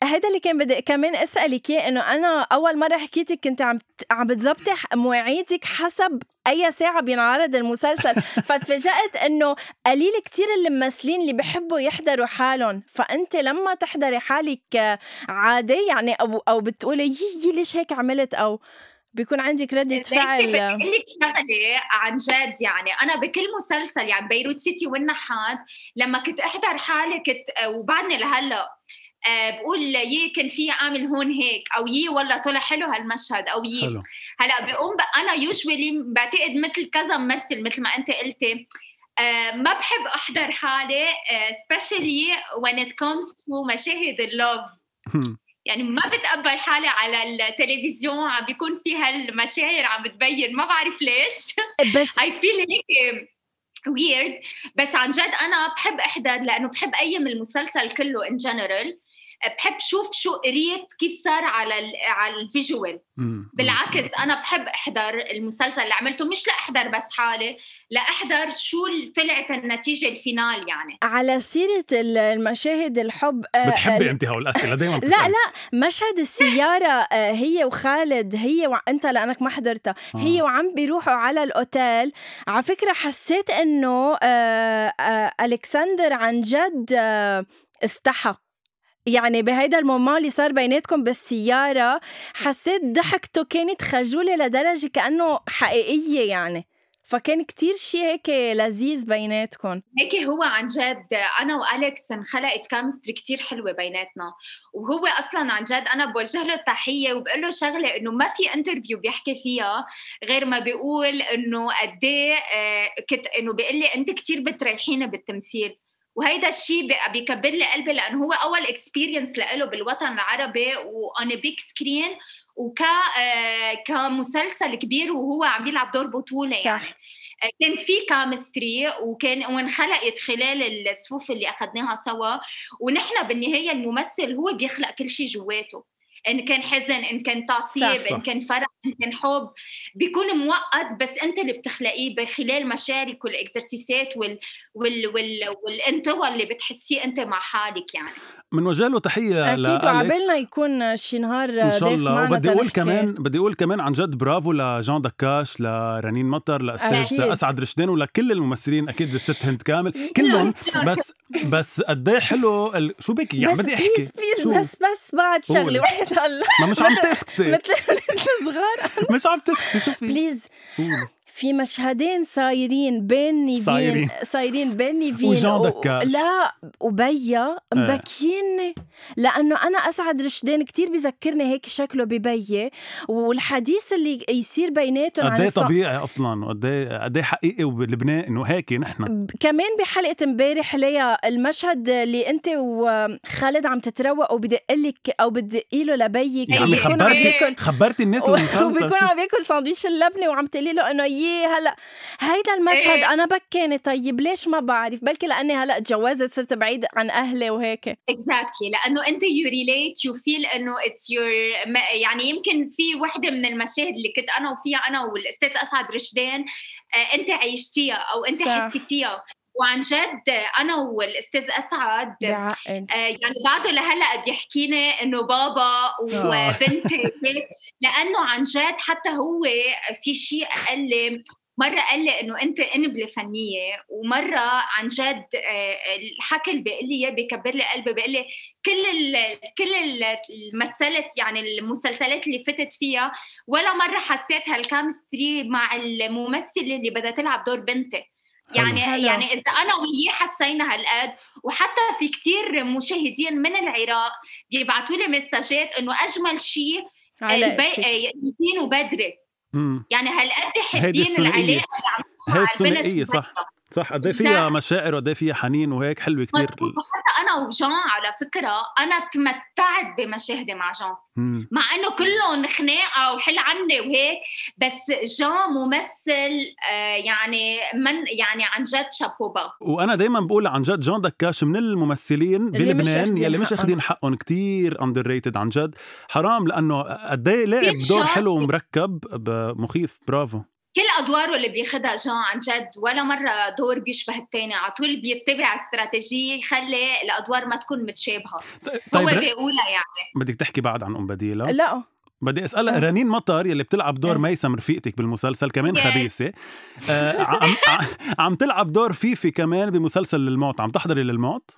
هيدا 0.03 0.29
اللي 0.29 0.41
كان 0.41 0.59
بدي 0.59 0.83
كمان 0.83 1.17
أسألك 1.17 1.71
إياه 1.71 1.89
إنه 1.89 2.01
أنا 2.01 2.43
أول 2.53 2.79
مرة 2.79 2.97
حكيتك 2.99 3.39
كنت 3.45 3.63
عم 3.63 3.79
عم 4.11 4.27
بتظبطي 4.27 4.75
مواعيدك 4.95 5.65
حسب 5.65 6.23
أي 6.47 6.71
ساعة 6.71 7.03
بينعرض 7.03 7.55
المسلسل. 7.55 8.15
فتفاجات 8.49 9.17
إنه 9.17 9.57
قليل 9.87 10.13
كتير 10.25 10.47
الممثلين 10.59 11.21
اللي 11.21 11.33
بحبوا 11.33 11.81
يحضروا 11.81 12.27
حالهم. 12.27 12.83
فأنت 12.89 13.37
لما 13.37 13.75
تحضري 13.75 14.19
حالك 14.19 14.77
آه، 14.77 14.99
عادي 15.29 15.87
يعني 15.89 16.13
أو 16.15 16.39
أو 16.39 16.61
بتقولي 16.61 17.05
يي 17.05 17.53
ليش 17.53 17.77
هيك 17.77 17.93
عملت؟ 17.93 18.35
أو 18.35 18.61
بيكون 19.15 19.41
عندك 19.41 19.75
ردة 19.75 20.03
فعل. 20.03 20.47
بدي 20.47 20.91
لك 20.91 21.05
شغلة 21.23 21.81
عن 21.91 22.17
جد 22.17 22.55
يعني. 22.61 22.91
أنا 23.03 23.17
بكل 23.17 23.43
مسلسل 23.57 24.09
يعني 24.09 24.29
بيروت 24.29 24.59
سيتي 24.59 24.87
والنحات 24.87 25.59
لما 25.97 26.19
كنت 26.19 26.41
أحضر 26.41 26.79
حالي 26.79 27.23
كنت 27.27 27.75
وبعدني 27.75 28.19
لهلأ 28.19 28.61
آه، 28.61 28.69
بقول 29.29 29.79
يي 29.95 30.31
كان 30.31 30.49
في 30.49 30.71
اعمل 30.71 31.07
هون 31.07 31.33
هيك 31.33 31.65
أو 31.77 31.87
يي 31.87 32.09
والله 32.09 32.39
طلع 32.39 32.61
حلو 32.61 32.87
هالمشهد 32.87 33.49
أو 33.49 33.65
يي. 33.65 33.81
حلو. 33.81 33.99
هلأ 34.39 34.65
بقوم 34.67 34.97
أنا 35.17 35.33
يوجوالي 35.33 36.03
بعتقد 36.07 36.57
مثل 36.57 36.91
كذا 36.91 37.17
ممثل 37.17 37.63
مثل 37.63 37.83
ما 37.83 37.89
أنت 37.89 38.11
قلتي 38.11 38.67
آه 39.19 39.51
ما 39.51 39.73
بحب 39.73 40.07
أحضر 40.15 40.53
حالي 40.53 41.07
specially 41.65 42.27
when 42.63 42.79
it 42.79 42.93
comes 42.93 43.37
to 43.47 43.65
مشاهد 43.73 44.21
ال 44.21 44.27
love. 44.27 44.61
يعني 45.67 45.83
ما 45.83 46.03
بتقبل 46.09 46.59
حالي 46.59 46.89
على 46.89 47.49
التلفزيون 47.49 48.31
عم 48.31 48.45
بيكون 48.45 48.81
في 48.85 48.97
هالمشاعر 48.97 49.85
عم 49.85 50.03
بتبين 50.03 50.57
ما 50.57 50.67
بعرف 50.67 51.03
ليش. 51.03 51.55
بس 51.95 52.19
I 52.21 52.33
feel 52.41 52.67
هيك 52.71 53.29
weird 53.89 54.41
بس 54.75 54.95
عن 54.95 55.11
جد 55.11 55.33
أنا 55.43 55.75
بحب 55.75 56.01
أحضر 56.01 56.37
لأنه 56.37 56.69
بحب 56.69 56.95
أيم 56.95 57.27
المسلسل 57.27 57.91
كله 57.91 58.29
in 58.29 58.37
general 58.37 58.99
بحب 59.59 59.77
شوف 59.79 60.09
شو 60.13 60.33
قريت 60.33 60.87
كيف 60.99 61.13
صار 61.25 61.45
على 61.45 61.79
ال 61.79 61.93
على 62.07 62.35
ال 62.35 62.43
visual. 62.43 63.01
بالعكس 63.55 64.11
أنا 64.19 64.41
بحب 64.41 64.69
أحضر 64.69 65.15
المسلسل 65.31 65.83
اللي 65.83 65.95
عملته. 65.95 66.25
مش 66.25 66.47
لأحضر 66.47 66.89
بس 66.89 67.13
حالي 67.13 67.57
لأحضر 67.91 68.51
شو 68.57 68.79
طلعت 69.17 69.51
النتيجة 69.51 70.09
ال 70.09 70.19
final 70.19 70.69
يعني. 70.69 70.99
على 71.03 71.41
سيرة 71.41 71.85
المشاهد 71.93 72.99
الحب 72.99 73.45
آه، 73.57 73.71
بتحبي 73.71 74.11
أنت 74.11 74.25
هول 74.25 74.43
الأسئلة؟ 74.43 74.75
دائما 74.75 74.97
لا 74.97 75.29
لا 75.29 75.87
مشهد 75.87 76.19
السيارة 76.19 77.07
آه، 77.13 77.33
هي 77.33 77.65
وخالد 77.65 78.35
هي 78.37 78.67
وانت 78.67 79.07
لانك 79.07 79.43
ما 79.43 79.51
حضرتها. 79.51 79.95
آه. 80.15 80.19
هي 80.19 80.43
وعم 80.43 80.75
بيروحوا 80.75 81.13
على 81.13 81.43
الأوتيل. 81.43 82.13
على 82.49 82.63
فكرة 82.63 82.93
حسيت 82.93 83.51
إنه 83.51 84.17
ألكسندر 85.41 86.13
عن 86.13 86.41
جد 86.41 86.93
استحى. 87.85 88.35
يعني 89.07 89.43
بهيدا 89.43 89.79
ال 89.79 89.84
moment 89.84 90.17
اللي 90.17 90.31
صار 90.31 90.53
بيناتكم 90.53 91.05
بالسيارة 91.05 92.01
حسيت 92.35 92.85
ضحكته 92.85 93.45
كانت 93.45 93.83
خجولة 93.83 94.37
لدرجة 94.37 94.87
كأنه 94.87 95.41
حقيقية 95.49 96.29
يعني. 96.29 96.67
فكان 97.07 97.45
كتير 97.45 97.75
شيء 97.75 98.05
هيك 98.05 98.29
لذيذ 98.29 99.07
بيناتكم. 99.07 99.81
هيك 99.99 100.15
هو 100.17 100.43
عن 100.43 100.67
جد 100.67 101.07
أنا 101.41 101.57
وأليكس 101.57 102.13
انخلقت 102.13 102.67
chemistry 102.67 103.13
كتير 103.13 103.39
حلوة 103.39 103.73
بيناتنا. 103.73 104.33
وهو 104.75 105.07
أصلا 105.07 105.53
عن 105.53 105.63
جد 105.63 105.85
أنا 105.95 106.13
بوجه 106.13 106.45
له 106.45 106.57
تحيه 106.57 107.13
وبقول 107.13 107.41
له 107.43 107.51
شغلة 107.51 107.97
إنه 107.97 108.11
ما 108.11 108.29
في 108.29 108.55
interview 108.55 108.99
بيحكي 109.01 109.35
فيها 109.43 109.87
غير 110.25 110.45
ما 110.45 110.59
بيقول 110.59 111.23
إنه 111.23 111.67
قد 111.67 112.05
إيه 112.05 112.35
آه، 112.35 112.89
كنت 113.11 113.27
إنه 113.27 113.53
بيقول 113.53 113.77
لي 113.77 113.87
أنت 113.87 114.11
كثير 114.11 114.41
بتريحيني 114.41 115.07
بالتمثيل. 115.07 115.77
وهيدا 116.17 116.49
الشيء 116.49 116.89
بيكبر 117.13 117.49
لي 117.49 117.65
قلبي 117.65 117.93
لأنه 117.93 118.25
هو 118.25 118.33
أول 118.33 118.61
experience 118.61 119.39
له 119.39 119.65
بالوطن 119.65 120.13
العربي 120.13 120.77
و 120.77 120.97
on 120.97 121.37
big 121.37 121.61
screen 121.61 122.19
وك 122.57 122.81
آه، 122.81 123.75
كمسلسل 123.87 124.75
كبير 124.75 125.13
وهو 125.13 125.45
عم 125.45 125.67
يلعب 125.67 125.91
دور 125.93 126.07
بطولة 126.07 126.57
صح. 126.57 126.67
يعني 126.67 126.95
آه، 127.45 127.51
كان 127.61 127.77
في 127.77 127.93
كامستري 128.09 128.93
وكان 129.03 129.55
وانخلقت 129.55 130.19
خلال 130.19 130.89
الصفوف 130.89 131.31
اللي 131.31 131.49
أخذناها 131.49 132.01
سوا. 132.05 132.37
ونحن 132.81 133.27
بالنهاية 133.29 133.71
الممثل 133.71 134.35
هو 134.35 134.53
بيخلق 134.53 134.91
كل 134.91 135.09
شيء 135.09 135.27
جواته. 135.27 135.85
إن 136.29 136.45
كان 136.45 136.63
حزن 136.63 136.93
إن 136.93 137.23
كان 137.23 137.47
تعصيب 137.47 138.01
إن 138.13 138.21
كان 138.21 138.41
فرح 138.41 138.67
إن 138.87 138.93
كان 139.01 139.13
حب. 139.13 139.51
بيكون 139.95 140.37
مؤقت 140.37 141.01
بس 141.01 141.23
أنت 141.23 141.39
اللي 141.39 141.53
بتخلقيه 141.53 142.15
بخلال 142.17 142.69
مشارك 142.69 143.25
والاكسرسيسات 143.25 144.17
وال 144.17 144.39
وال 144.75 145.07
وال 145.07 145.57
والانطوى 145.65 146.29
اللي 146.29 146.45
بتحسيه 146.45 147.05
أنت 147.05 147.21
مع 147.21 147.41
حالك 147.41 147.95
يعني. 147.95 148.09
بنوجه 148.53 148.89
له 148.89 148.99
تحية 148.99 149.53
أكيد 149.55 149.85
وعبالنا 149.85 150.35
يكون 150.35 150.97
شي 150.97 151.19
نهار 151.19 151.49
إن 151.49 151.73
شاء 151.73 151.95
الله. 151.95 152.25
وبدي 152.25 152.51
أقول 152.51 152.71
كمان 152.71 153.15
بدي 153.15 153.39
أقول 153.39 153.55
كمان 153.55 153.81
عن 153.81 153.93
جد 153.93 154.19
برافو 154.19 154.53
لجان 154.53 155.01
دكاش 155.01 155.61
لرنين 155.61 156.27
مطر 156.27 156.63
لأستاذ 156.63 157.21
أسعد 157.21 157.61
رشدان 157.61 157.89
ولكل 157.89 158.33
الممثلين 158.33 158.89
أكيد 158.89 159.15
الست 159.15 159.47
هند 159.47 159.63
كامل. 159.63 159.93
كلهم 160.17 160.55
بس 160.87 161.13
بس 161.45 161.81
قد 161.81 162.09
إيه 162.09 162.19
حلو 162.21 162.75
ال... 162.75 162.95
شو 163.01 163.13
بك 163.13 163.35
يعني 163.35 163.55
بدي 163.55 163.75
أحكي. 163.75 163.89
please 163.97 164.11
please 164.11 164.59
بس 164.59 164.77
بس 164.77 165.15
بعد 165.15 165.45
شغلة 165.45 165.81
وحيد 165.81 166.19
الله 166.19 166.47
ما 166.61 166.67
مش 166.67 166.83
عم 166.83 166.95
تسكتي. 167.13 167.51
مثل 167.53 167.65
صغار. 168.45 168.91
مش 169.11 169.27
عم 169.27 169.39
تسكتي 169.41 169.79
شوفي 169.85 170.07
please 170.07 170.47
في 171.37 171.53
مشهدين 171.53 172.23
صايرين 172.23 173.07
بين 173.07 173.45
نيفين 173.45 173.65
صايرين. 173.65 174.09
صايرين 174.23 174.71
بين 174.71 174.99
نيفين. 175.05 175.29
وجان 175.29 175.63
دكاش. 175.63 176.13
لا 176.13 176.55
وبيا 176.81 177.57
مبكيني. 177.75 178.75
لأنه 179.17 179.57
أنا 179.57 179.79
أسعد 179.79 180.23
رشدين 180.23 180.63
كتير 180.63 180.91
بذكرني 180.91 181.45
هيك 181.45 181.67
شكله 181.67 182.05
ببي 182.05 182.71
والحديث 183.09 183.93
اللي 183.93 184.25
يصير 184.29 184.71
بيناتهم 184.71 185.35
قد 185.35 185.41
إيه 185.41 185.51
طبيعي 185.51 185.97
أصلا 185.97 186.45
وقد 186.45 186.65
إيه 186.65 187.05
قد 187.05 187.21
حقيقي 187.21 187.65
وبلبنان 187.65 188.19
إنه 188.25 188.43
هيك 188.43 188.73
نحن. 188.73 189.27
كمان 189.41 189.69
بحلقة 189.79 190.17
امبارح 190.25 190.75
ليا 190.75 191.29
المشهد 191.29 191.89
اللي 191.89 192.31
أنت 192.31 192.49
وخالد 192.49 193.67
عم 193.67 193.81
تتروقوا 193.81 194.39
بدق 194.39 194.63
لك 194.71 195.15
أو 195.21 195.31
بدقي 195.31 195.85
له 195.85 195.97
لبيك. 195.97 196.49
يعني 196.49 196.77
خبرتي 196.77 197.55
خبرتي 197.57 198.03
الناس 198.03 198.23
وبيكون 198.23 198.95
عم 199.01 199.19
ياكل 199.19 199.45
ساندويش 199.45 199.87
اللبنه 199.87 200.29
وعم 200.29 200.47
تقولي 200.47 200.73
له 200.73 200.91
إنه 200.91 201.05
هلأ 201.47 201.77
هيدا 202.21 202.55
المشهد 202.55 202.99
إيه. 202.99 203.13
أنا 203.13 203.25
بكاني 203.25 203.79
طيب 203.79 204.21
ليش 204.21 204.49
ما 204.49 204.61
بعرف 204.61 205.05
بلكي 205.05 205.27
لأني 205.27 205.55
هلأ 205.55 205.79
تجوزت 205.79 206.33
صرت 206.33 206.53
بعيد 206.53 206.85
عن 206.97 207.11
أهلي 207.11 207.51
وهيك 207.51 207.89
exactly 207.89 208.45
exactly. 208.45 208.71
لأنه 208.73 209.09
أنت 209.09 209.23
you 209.23 209.49
relate 209.51 210.05
you 210.05 210.15
feel 210.15 210.47
إنه 210.47 210.75
it's 210.87 211.11
your 211.11 211.31
يعني 212.03 212.25
يمكن 212.25 212.69
في 212.69 212.95
وحدة 213.01 213.31
من 213.31 213.47
المشاهد 213.47 213.97
اللي 213.97 214.13
كنت 214.17 214.31
أنا 214.39 214.51
وفيها 214.51 214.79
أنا 214.79 215.05
والأستاذ 215.05 215.51
أسعد 215.57 215.91
رشدان 215.91 216.45
آه 216.95 217.15
أنت 217.15 217.31
عشتيها 217.31 217.95
أو 217.95 218.25
أنت 218.25 218.43
حسيتيها 218.43 219.19
وعن 219.55 219.81
جد 219.81 220.31
أنا 220.59 220.77
والأستاذ 220.77 221.45
أسعد 221.51 222.15
آه 222.93 222.95
يعني 222.95 223.35
بعده 223.45 223.71
لهلأ 223.71 224.23
بيحكيني 224.25 225.03
إنه 225.03 225.23
بابا 225.23 225.95
وبنتي 226.01 227.13
لأنه 227.81 228.19
عن 228.21 228.43
جد 228.43 228.79
حتى 228.79 229.11
هو 229.11 229.43
في 230.03 230.15
شيء 230.15 230.47
قال 230.69 230.89
لي 230.89 231.23
مرة 231.59 231.81
قال 231.81 232.05
لي 232.05 232.21
إنه 232.21 232.43
أنت 232.43 232.61
انبله 232.61 233.07
فنية 233.07 233.85
ومرة 233.89 234.51
عن 234.79 234.89
جد 234.89 235.25
آه، 235.35 235.77
الحكي 235.97 236.51
اللي 236.51 236.63
بيقول 236.63 236.89
لي 236.89 236.95
إياه 236.95 237.11
بكبر 237.11 237.51
لي 237.51 237.65
قلبي 237.75 237.93
بيقول 237.93 238.11
لي 238.13 238.27
كل 238.65 238.87
ال 238.87 239.39
كل 239.59 239.75
المثلت 240.55 241.19
يعني 241.19 241.41
المسلسلات 241.41 242.27
اللي 242.27 242.45
فتت 242.45 242.73
فيها 242.73 243.13
ولا 243.47 243.75
مرة 243.75 243.99
حسيت 243.99 244.49
هالكامستري 244.49 245.43
مع 245.45 245.77
الممثلة 245.77 246.77
اللي 246.77 246.91
بدها 246.91 247.11
تلعب 247.11 247.45
دور 247.45 247.61
بنتي 247.61 248.14
يعني 248.53 248.81
حلو. 248.83 249.03
يعني 249.05 249.33
إذا 249.33 249.53
أنا 249.53 249.75
وياه 249.75 250.11
حسينا 250.11 250.75
هالقد 250.75 251.17
وحتى 251.45 251.81
في 251.99 252.09
كتير 252.09 252.65
مشاهدين 252.65 253.37
من 253.39 253.57
العراق 253.57 254.13
بيبعتوا 254.51 254.97
لي 254.97 255.07
مساجات 255.09 255.73
إنه 255.73 255.95
أجمل 256.05 256.41
شيء 256.41 256.81
ياسين 258.25 258.59
وبدري. 258.61 259.15
يعني 259.91 260.11
هالقد 260.11 260.59
حابين 260.73 261.07
العلاقة 261.19 261.41
اللي 261.41 261.63
عم 261.97 262.37
هي 262.37 262.43
الثنائيه 262.43 263.05
صح. 263.05 263.31
صح 263.75 263.93
قد 263.93 264.07
إيه 264.07 264.13
فيها 264.13 264.49
مشاعر 264.49 264.95
وقد 264.95 265.09
إيه 265.09 265.15
فيها 265.15 265.35
حنين 265.35 265.73
وهيك 265.73 265.99
حلوة 265.99 266.25
كثير 266.25 266.45
وحتى 266.45 267.23
أنا 267.23 267.47
وجان 267.47 267.71
على 267.71 268.15
فكرة 268.21 268.53
أنا 268.79 269.09
تمتعت 269.13 269.97
بمشاهدي 269.99 270.55
مع 270.55 270.71
جان. 270.81 270.95
مع 271.51 271.63
إنه 271.75 271.91
كلهم 271.99 272.47
خناقة 272.47 273.15
وحل 273.15 273.39
عني 273.39 273.81
وهيك 273.81 274.19
بس 274.59 275.13
جان 275.19 275.51
ممثل 275.55 276.55
آه 276.73 276.97
يعني 276.97 277.57
من 277.75 277.95
يعني 278.19 278.45
عن 278.45 278.63
جد 278.63 278.87
شابوبا 278.93 279.53
وأنا 279.61 279.95
دائما 279.95 280.21
بقول 280.21 280.47
عن 280.47 280.63
جد 280.63 280.81
جان 280.81 281.01
دكاش 281.01 281.45
من 281.45 281.57
الممثلين 281.57 282.51
بلبنان 282.51 283.19
يلي 283.19 283.39
مش 283.39 283.53
اخذين 283.53 283.81
حقهم 283.81 284.15
كثير 284.15 284.83
underrated 284.83 285.37
عن 285.37 285.49
جد. 285.49 285.75
حرام 286.09 286.49
لأنه 286.49 286.83
قد 286.83 287.29
إيه 287.29 287.47
لعب 287.47 287.75
دور 287.89 288.05
حلو 288.07 288.35
ومركب 288.35 289.05
مخيف 289.59 289.99
برافو. 290.09 290.41
كل 290.77 291.05
أدواره 291.05 291.37
اللي 291.37 291.49
بياخذها 291.49 291.97
جان 291.97 292.15
عن 292.15 292.39
جد 292.39 292.71
ولا 292.83 293.03
مرة 293.03 293.55
دور 293.59 293.79
بيشبه 293.79 294.19
الثاني 294.19 294.55
على 294.55 294.73
طول 294.73 295.01
بيتبع 295.01 295.55
استراتيجية 295.55 296.39
يخلي 296.39 297.03
الأدوار 297.03 297.47
ما 297.47 297.57
تكون 297.57 297.87
متشابهة. 297.87 298.41
طيب 298.93 299.09
هو 299.09 299.21
بيقولها 299.21 299.69
يعني. 299.71 300.13
بدك 300.17 300.35
تحكي 300.35 300.61
بعد 300.61 300.83
عن 300.83 300.97
أم 300.97 301.07
بديلة؟ 301.07 301.51
لا. 301.51 301.83
بدي 302.21 302.45
أسألها. 302.45 302.79
رنين 302.79 303.07
مطر 303.07 303.47
يلي 303.47 303.63
بتلعب 303.63 303.95
دور 303.95 304.19
ميسم 304.19 304.55
رفيقتك 304.55 304.97
بالمسلسل 304.97 305.51
كمان 305.51 305.77
خبيثة. 305.77 306.33
آه 306.91 307.23
عم 307.23 307.57
عم 308.19 308.35
تلعب 308.35 308.73
دور 308.73 308.93
فيفي 308.93 309.31
كمان 309.31 309.71
بمسلسل 309.71 310.21
للموت. 310.21 310.61
عم 310.61 310.71
تحضري 310.71 311.03
للموت؟ 311.03 311.51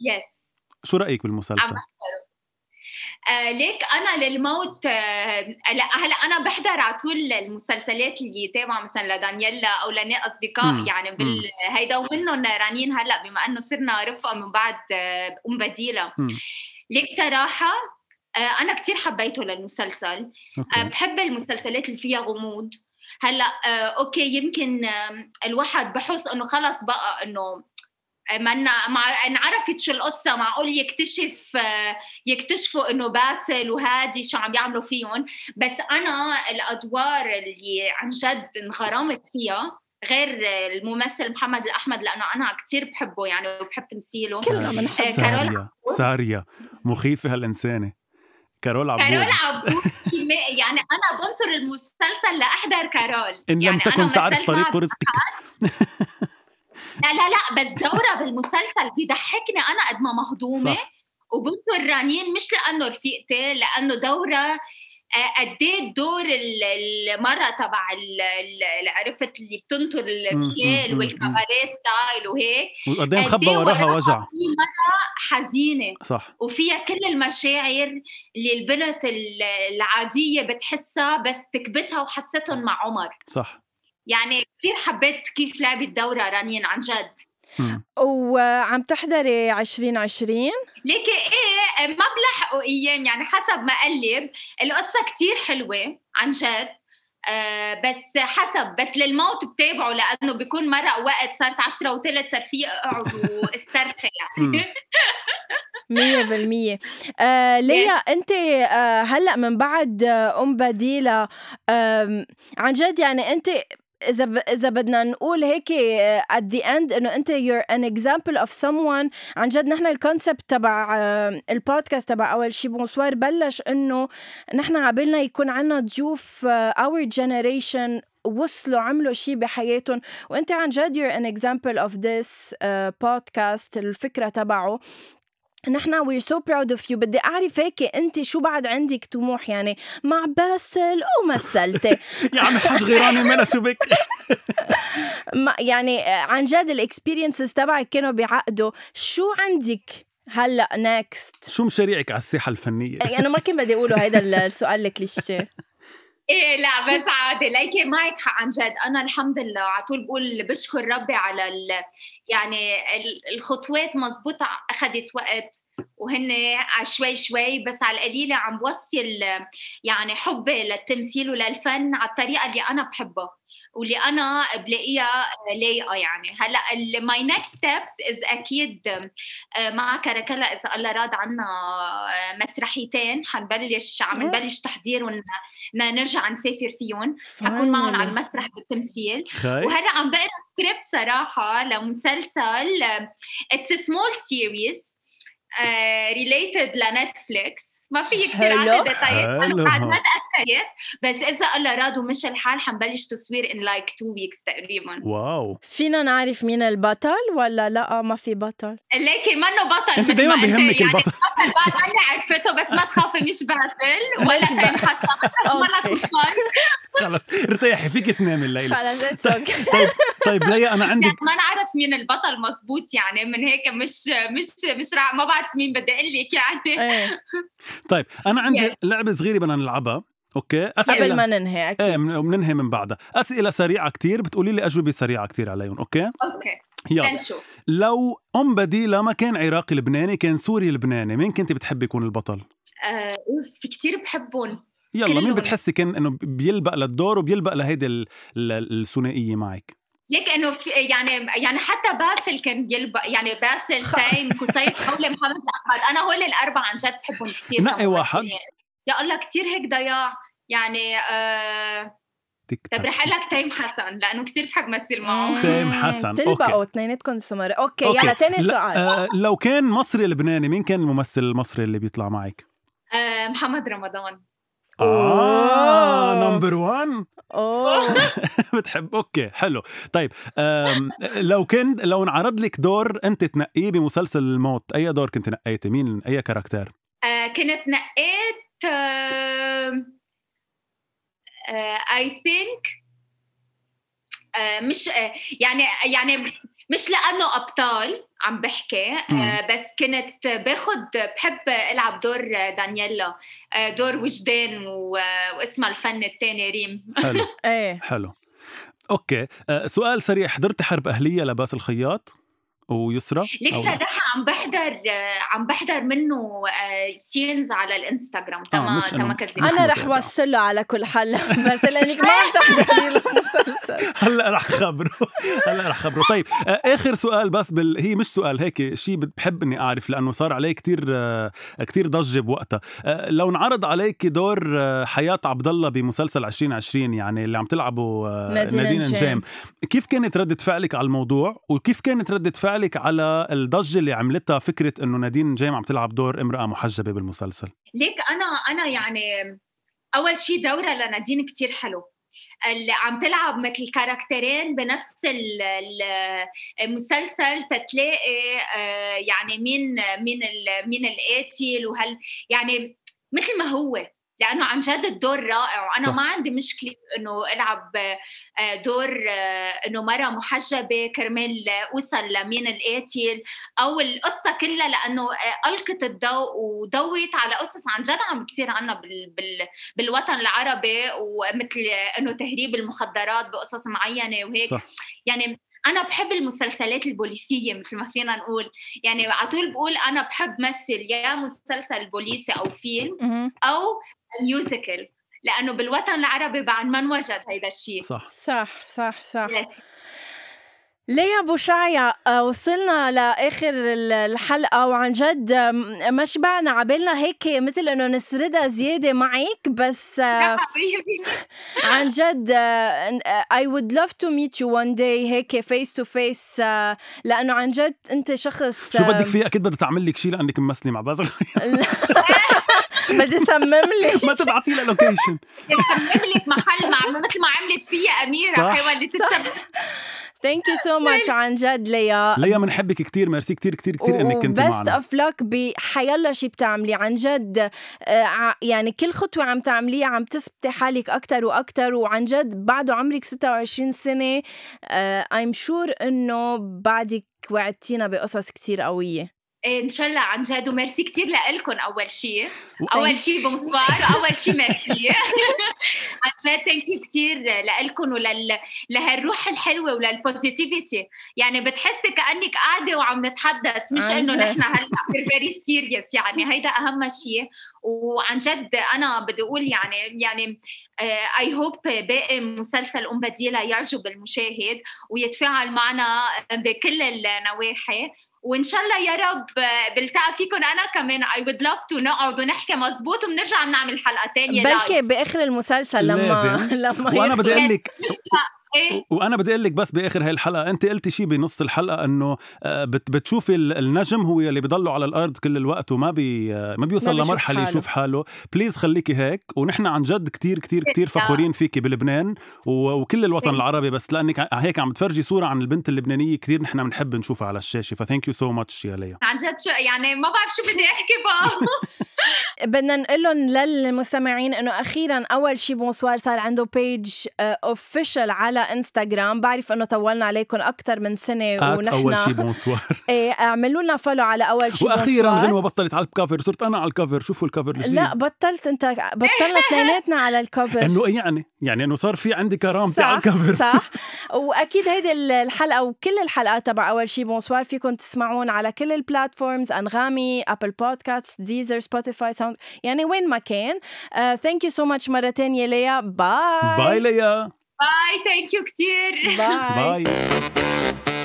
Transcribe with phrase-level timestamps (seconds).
[0.00, 0.50] يس
[0.84, 2.29] شو رأيك بالمسلسل؟ عم آه
[3.50, 5.40] ليك أنا للموت آه
[5.72, 10.86] لا هلأ أنا بحضر على طول المسلسلات اللي تابعه مثلا لدانييلا أو لنا أصدقاء.
[10.86, 16.12] يعني بالهيدا ومنهم رنين هلأ بما إنه صرنا رفقة من بعد آه أم بديلة.
[16.90, 17.72] ليك صراحة
[18.36, 20.06] آه أنا كتير حبيته للمسلسل.
[20.06, 20.84] آه Okay.
[20.84, 22.70] بحب المسلسلات اللي فيها غموض.
[23.22, 27.64] هلأ آه okay يمكن آه الواحد بحس إنه خلص بقى إنه آه،
[28.38, 28.52] ما
[29.26, 31.56] انعرفت شو القصة معقول يكتشف
[32.26, 35.24] يكتشفوا إنه باسل وهادي شو عم يعملوا فيهم.
[35.56, 39.78] بس أنا الأدوار اللي عن جد انغرمت فيها
[40.10, 40.38] غير
[40.72, 44.42] الممثل محمد الأحمد لأنه أنا كتير بحبه يعني وبحب تمثيله.
[44.42, 45.68] كلنا بنحب آه، كارول سارية.
[45.96, 46.44] سارية.
[46.84, 47.92] مخيفة هالإنسانة.
[48.62, 49.04] كارول عبود.
[49.04, 49.84] كارول عبود
[50.58, 53.44] يعني أنا بنطر المسلسل لأحضر كارول.
[53.50, 55.08] إن لم يعني تكن تعرف طريق رزقك
[57.02, 60.74] لا لا لا بس دوره بالمسلسل بيضحكني أنا قد ما مهضومة.
[60.74, 60.92] صح.
[61.32, 64.58] وبنطر رنين مش لأنه رفيقتي لأنه دورها
[65.16, 67.88] آه، قد إيه دور ال- المرة تبع
[68.96, 72.70] عرفت اللي بتنطر مم، والكباريه style وهيك.
[72.88, 74.20] وقد إيه قد مخبى إيه وراها وجع.
[74.20, 75.94] في مرة حزينة.
[76.04, 76.30] صح.
[76.40, 78.00] وفيها كل المشاعر
[78.36, 79.42] اللي البنت ال-
[79.74, 83.08] العادية بتحسها بس تكبتها وحستهم مع عمر.
[83.26, 83.59] صح.
[84.10, 87.10] يعني كثير حبيت كيف لعبت دورة رنين عن جد.
[87.98, 90.50] وعم تحضري 2020
[90.84, 94.30] ليكي إيه ما بلحقوا أيام يعني حسب ما قلب
[94.62, 96.68] القصة كتير حلوة عن جد.
[97.28, 102.66] آه بس حسب بس للموت بتابعه لأنه بيكون مرق وقت صارت عشرة وثلث صار في
[102.66, 104.08] اقعد واسترخي.
[104.38, 104.64] يعني.
[105.90, 106.78] مية بالمية.
[107.20, 111.28] آه ليا أنت آه هلأ من بعد آه أم بديلة
[111.68, 112.26] آم،
[112.58, 113.50] عن جد يعني أنت
[114.08, 114.36] إذا ب...
[114.36, 119.10] إذا بدنا نقول هيك آه، at the end إنه أنت you're an example of someone.
[119.36, 124.08] عن جد نحن ال concept تبع آه، البودكاست تبع أول شي bonsoir بلش إنه
[124.54, 130.00] نحن عبالنا يكون عنا ضيوف آه، our generation وصلوا عملوا شيء بحياتهم.
[130.30, 134.80] وأنت عن جد you're an example of this uh, podcast الفكرة تبعه.
[135.68, 136.92] نحن we're so proud of you.
[136.96, 141.96] بدي أعرف هيك أنت شو بعد عندك طموح؟ يعني مع باسل ومثلتي
[142.34, 143.78] يا عم حاج غيراني منها شو بك؟
[145.34, 149.90] ما- يعني آه، عن جد ال experiences تبعك كانوا بعقده شو عندك
[150.30, 155.48] هلأ next شو مشاريعك على الساحة الفنية؟ أنا ما كان بدي أقوله هيدا السؤال الكليشيه.
[156.30, 156.68] إيه لا
[156.98, 157.48] بس عادي.
[157.48, 158.74] ليكي معك حق عن جد.
[158.86, 161.68] أنا الحمد لله على طول بقول بشكر ربي على ال
[162.30, 165.56] يعني ال- الخطوات مزبوطة اخذت وقت
[165.96, 166.28] وهن
[166.84, 169.20] شوي شوي بس على القليلة عم بوصل
[169.84, 173.39] يعني حبي للتمثيل وللفن على الطريقة اللي أنا بحبها.
[173.74, 175.26] واللي أنا بلاقيها
[175.60, 176.36] لايقة يعني.
[176.40, 178.88] هلأ my next steps is أكيد
[179.58, 183.26] آه، مع كركلا إذا الله راد عنا آه، مسرحيتين.
[183.26, 187.16] حنبلش عم نبلش تحضير ونرجع نسافر فيهم.
[187.40, 189.24] حكون معهم على المسرح بالتمثيل.
[189.44, 192.82] وهلأ عم بقرأ سكريبت صراحة لمسلسل
[193.52, 194.96] it's small series
[196.12, 197.80] related ل Netflix.
[197.90, 198.58] ما في كثير.
[198.58, 199.42] عدد حلو.
[199.42, 200.02] أنا بعد ما
[200.44, 200.66] تاكدت
[201.02, 205.00] بس إذا الله راد ومشى الحال حنبلش تصوير in like two weeks تقريبا.
[205.04, 205.58] wow.
[205.62, 208.76] فينا نعرف مين البطل ولا لا؟ ما في بطل.
[208.94, 211.12] ليكي منه بطل أنت دايما ما بيهمك يعني البطل.
[211.44, 214.66] البطل بعد عني عرفته بس ما تخافي مش باسل ولا.
[214.76, 215.08] حسن
[215.56, 215.98] ولا
[217.00, 218.76] خلص ارتاحي فيك تنامي الليلة.
[218.76, 219.88] خلص okay طيب
[220.26, 224.76] طيب ليا أنا عندي يعني ما نعرف مين البطل مزبوط يعني من هيك مش مش
[224.76, 224.86] مش.
[225.14, 226.92] ما بعرف مين بدي أقول لك يعني.
[226.94, 227.20] إيه.
[227.88, 228.72] طيب أنا عندي.
[228.82, 230.02] لعبة صغيرة بدنا نلعبها.
[230.36, 231.86] okay؟ قبل ما ننهي أكيد.
[231.86, 232.98] إيه من- بننهي من بعدها.
[233.14, 236.60] أسئلة سريعة كتير بتقولي لي أجوبة سريعة كتير عليهم أوكي؟ أوكي.
[236.90, 237.10] يلا.
[237.10, 242.02] لنشوف لو ام بديله ما كان عراقي لبناني كان سوري لبناني مين كنت بتحبي يكون
[242.02, 242.40] البطل؟
[242.90, 243.16] آه،
[243.62, 244.64] كتير بحبهم
[244.94, 245.34] يلا مين.
[245.34, 249.76] بتحسي كان إنه بيلبق للدور وبيلبق لهيدي ال- ال- الثنائية معك؟
[250.10, 255.36] ليك إنه في يعني يعني حتى باسل كان يلبق يعني باسل تايم قصير حولي محمد
[255.36, 255.80] الأحمد.
[255.90, 258.24] أنا هول الأربعة عن جد بحبهم كثير نقي واحد.
[258.86, 260.12] يا الله كثير هيك ضياع
[260.48, 261.96] يعني آه
[262.50, 262.84] طيب.
[262.86, 266.12] رح أقول لك تيم حسن لأنه كثير بحب مثل معه تيم حسن.
[266.14, 266.62] تلبقوا.
[266.62, 267.98] اثنيناتكم سمر أوكي, أوكي.
[267.98, 272.08] يلا تاني لا، سؤال آه لو كان مصري لبناني مين كان الممثل المصري اللي بيطلع
[272.08, 272.44] معك؟
[272.92, 274.20] آه محمد رمضان
[274.80, 276.30] آه.
[276.30, 276.88] number 1
[277.34, 277.78] أوه
[278.54, 279.62] بتحب okay حلو
[279.92, 280.12] طيب
[281.16, 286.02] لو كان لو انعرض لك دور أنت تنقيه بمسلسل الموت أي دور كنت نقيتي مين
[286.06, 286.72] أي caractère
[287.04, 288.49] آه كنت نقيت
[291.92, 292.66] I think
[294.62, 296.16] مش آه يعني يعني
[296.70, 302.20] مش لأنه أبطال عم بحكي آه بس كنت باخد بحب ألعب دور
[302.56, 303.14] دانييلا
[303.78, 306.94] دور وجدان واسمها الفن الثاني ريم.
[307.02, 307.26] حلو.
[307.44, 307.80] إيه.
[307.82, 308.14] حلو.
[308.90, 309.26] أوكي.
[309.48, 310.28] آه سؤال سريع.
[310.28, 312.19] حضرتي حرب أهلية لباس الخياط؟
[312.70, 314.80] ويسرى ليك صراحة عم بحضر
[315.30, 316.42] عم بحضر منه
[316.98, 318.42] سينز على الإنستغرام.
[318.42, 323.92] تما تما أنا رح وصل له على كل حل بس لانك ما عم تحضري المسلسل.
[324.04, 324.90] هلأ رح خبره.
[325.48, 326.02] هلأ رح خبره.
[326.10, 327.80] طيب آخر سؤال بس بال...
[327.80, 330.80] هي مش سؤال هيك شيء بحب إني أعرف لأنه صار عليه كتير
[331.60, 332.60] كتير ضجة بوقتها.
[333.08, 334.40] لو انعرض عليك دور
[334.86, 339.22] حياة عبد الله بمسلسل 2020 يعني اللي عم تلعبه نادين, نادين نجام
[339.70, 344.38] كيف كانت ردة فعلك على الموضوع؟ وكيف كانت ردة فعلك سؤالك على الضجة اللي عملتها
[344.38, 347.48] فكرة إنه نادين نجيم عم تلعب دور امرأة محجبة بالمسلسل.
[347.74, 349.00] ليك أنا أنا يعني
[349.96, 351.82] أول شيء دوره لنادين كتير حلو.
[352.46, 355.06] اللي عم تلعب مثل كاركتيرين بنفس
[356.60, 360.20] المسلسل تتلاقي آه، يعني مين مين
[360.66, 361.98] مين القاتل وهل
[362.30, 362.76] يعني
[363.12, 363.86] مثل ما هو.
[364.20, 365.94] لأنه عن جد الدور رائع وأنا صح.
[365.94, 367.76] ما عندي مشكلة إنه ألعب
[368.38, 373.22] آه، دور آه، إنه مرة محجبة كرمال أوصل لمين القاتل
[373.58, 378.74] أو القصة كلها لأنه آه، ألقت الضوء وضوت على قصص عن جد عم بتصير عنا
[378.74, 379.46] بال بال
[379.76, 381.60] بالوطن العربي ومثل
[381.98, 384.62] إنه تهريب المخدرات بقصص معينة وهيك صح.
[385.06, 388.50] يعني أنا بحب المسلسلات البوليسية مثل ما فينا نقول
[388.84, 393.80] يعني على طول بقول أنا بحب مثل يا مسلسل بوليسي أو فيلم أو
[394.22, 394.88] musical
[395.22, 398.08] لأنه بالوطن العربي بعد ما انوجد هيدا الشيء صح.
[398.08, 399.28] صح صح صح.
[400.90, 405.32] ليه أبو شعيا آه، وصلنا لآخر الحلقة وعن جد
[405.90, 410.36] ما شبعنا عبالنا هيك مثل إنه نسردها زيادة معك بس آه،
[411.70, 412.30] عن جد
[413.32, 416.40] اي وود لاف تو ميت يو وان داي هيك فيس تو فيس
[417.04, 420.72] لأنه عن جد أنت شخص شو بدك فيه أكيد بدها تعمل لك شيء لأنك ممثله
[420.72, 421.08] مع بازل
[422.98, 425.18] بدي صمم لي ما تبعتي لها لوكيشن
[425.48, 429.24] تصمم لك محل مع مثل ما عملت فيا أميرة حاولت تتصمم
[430.22, 432.14] ثانك يو سو ماتش عن جد ليا.
[432.18, 434.60] ليا بنحبك كثير ميرسي كثير كثير كثير إنك كنتي معنا.
[434.60, 436.74] بست اوف لك بحيلا شيء بتعملي.
[436.74, 437.50] عن جد
[437.84, 443.04] آه، يعني كل خطوة عم تعمليها عم تثبتي حالك أكثر وأكثر وعن جد بعده عمرك
[443.04, 444.22] 26 سنة
[445.14, 449.19] I'm آه، sure إنه بعدك وعدتينا بقصص كثير قوية.
[449.46, 452.28] ان شاء الله عن جد وميرسي كثير لكم أول شيء
[452.74, 454.88] أول شيء bonsoir واول شيء ميرسي.
[456.04, 458.38] عن جد thank you كثير لكم ولل
[458.70, 464.68] لهالروح الحلوة ولل positivity يعني بتحسي كأنك قاعدة وعم نتحدث مش إنه نحن هلأ
[465.10, 467.30] very serious يعني هيدا أهم شيء
[467.62, 470.40] وعن جد أنا بدي أقول يعني يعني
[471.18, 477.90] I آه، hope باقي مسلسل أم بديلة يعجب المشاهد ويتفاعل معنا بكل النواحي.
[478.22, 479.26] وإن شاء الله يا رب
[479.76, 481.02] بلتقى فيكم أنا كمان.
[481.02, 486.02] I would love to نقعد ونحكي مزبوط وبنرجع بنعمل حلقة ثانية بلكي بآخر المسلسل لما
[486.02, 486.54] لازم.
[486.64, 487.70] لما وأنا بدي أقول لك
[488.56, 492.16] إيه؟ وأنا بدي أقول لك بس بآخر هاي الحلقة انت قلتي شيء بنص الحلقة إنه
[492.42, 497.02] آه، بتشوفي النجم هو اللي بضله على الأرض كل الوقت وما بي ما بيوصل ما
[497.02, 498.04] لمرحلة يشوف حاله.
[498.32, 502.14] please خليكي هيك ونحن عن جد كتير كتير كتير فخورين فيكي بلبنان
[502.46, 506.94] وكل الوطن العربي بس لأنك هيك عم بتفرجي صورة عن البنت اللبنانية كثير نحن بنحب
[506.96, 507.74] نشوفها على الشاشة.
[507.74, 508.98] ف thank you so much يا ليا.
[509.02, 511.46] عن جد شو يعني ما بعرف شو بدي أحكي بقى.
[512.44, 519.20] بدنا نقول لهم للمستمعين إنه أخيرا أول شيء bonsoir صار عنده page official على انستغرام
[519.20, 522.60] بعرف إنه طولنا عليكم أكثر من سنة ونحن أول شيء bonsoir.
[522.88, 526.68] إيه اعملوا لنا follow على أول شيء وأخيرا غنوة بطلت على الكفر صرت أنا على
[526.68, 527.74] الكفر شوفوا الكفر الجديد.
[527.74, 532.36] لا بطلت أنت بطلنا اثنيناتنا على الكفر إنه إيه يعني؟ يعني إنه صار في عندي
[532.36, 533.70] كرامتي على الكفر صح.
[534.26, 534.92] وأكيد هيدي
[535.22, 541.20] الحلقة وكل الحلقات تبع أول شيء بونسوار فيكم تسمعون على كل البلاتفورمز أنغامي ابل بودكاست
[541.20, 543.60] ديزر سبوتيفاي ساوند يعني وين ما كان
[544.16, 547.30] ثانك يو سو ماتش مره ثانية ليا باي باي ليا
[547.60, 550.99] باي ثانك يو كثير باي باي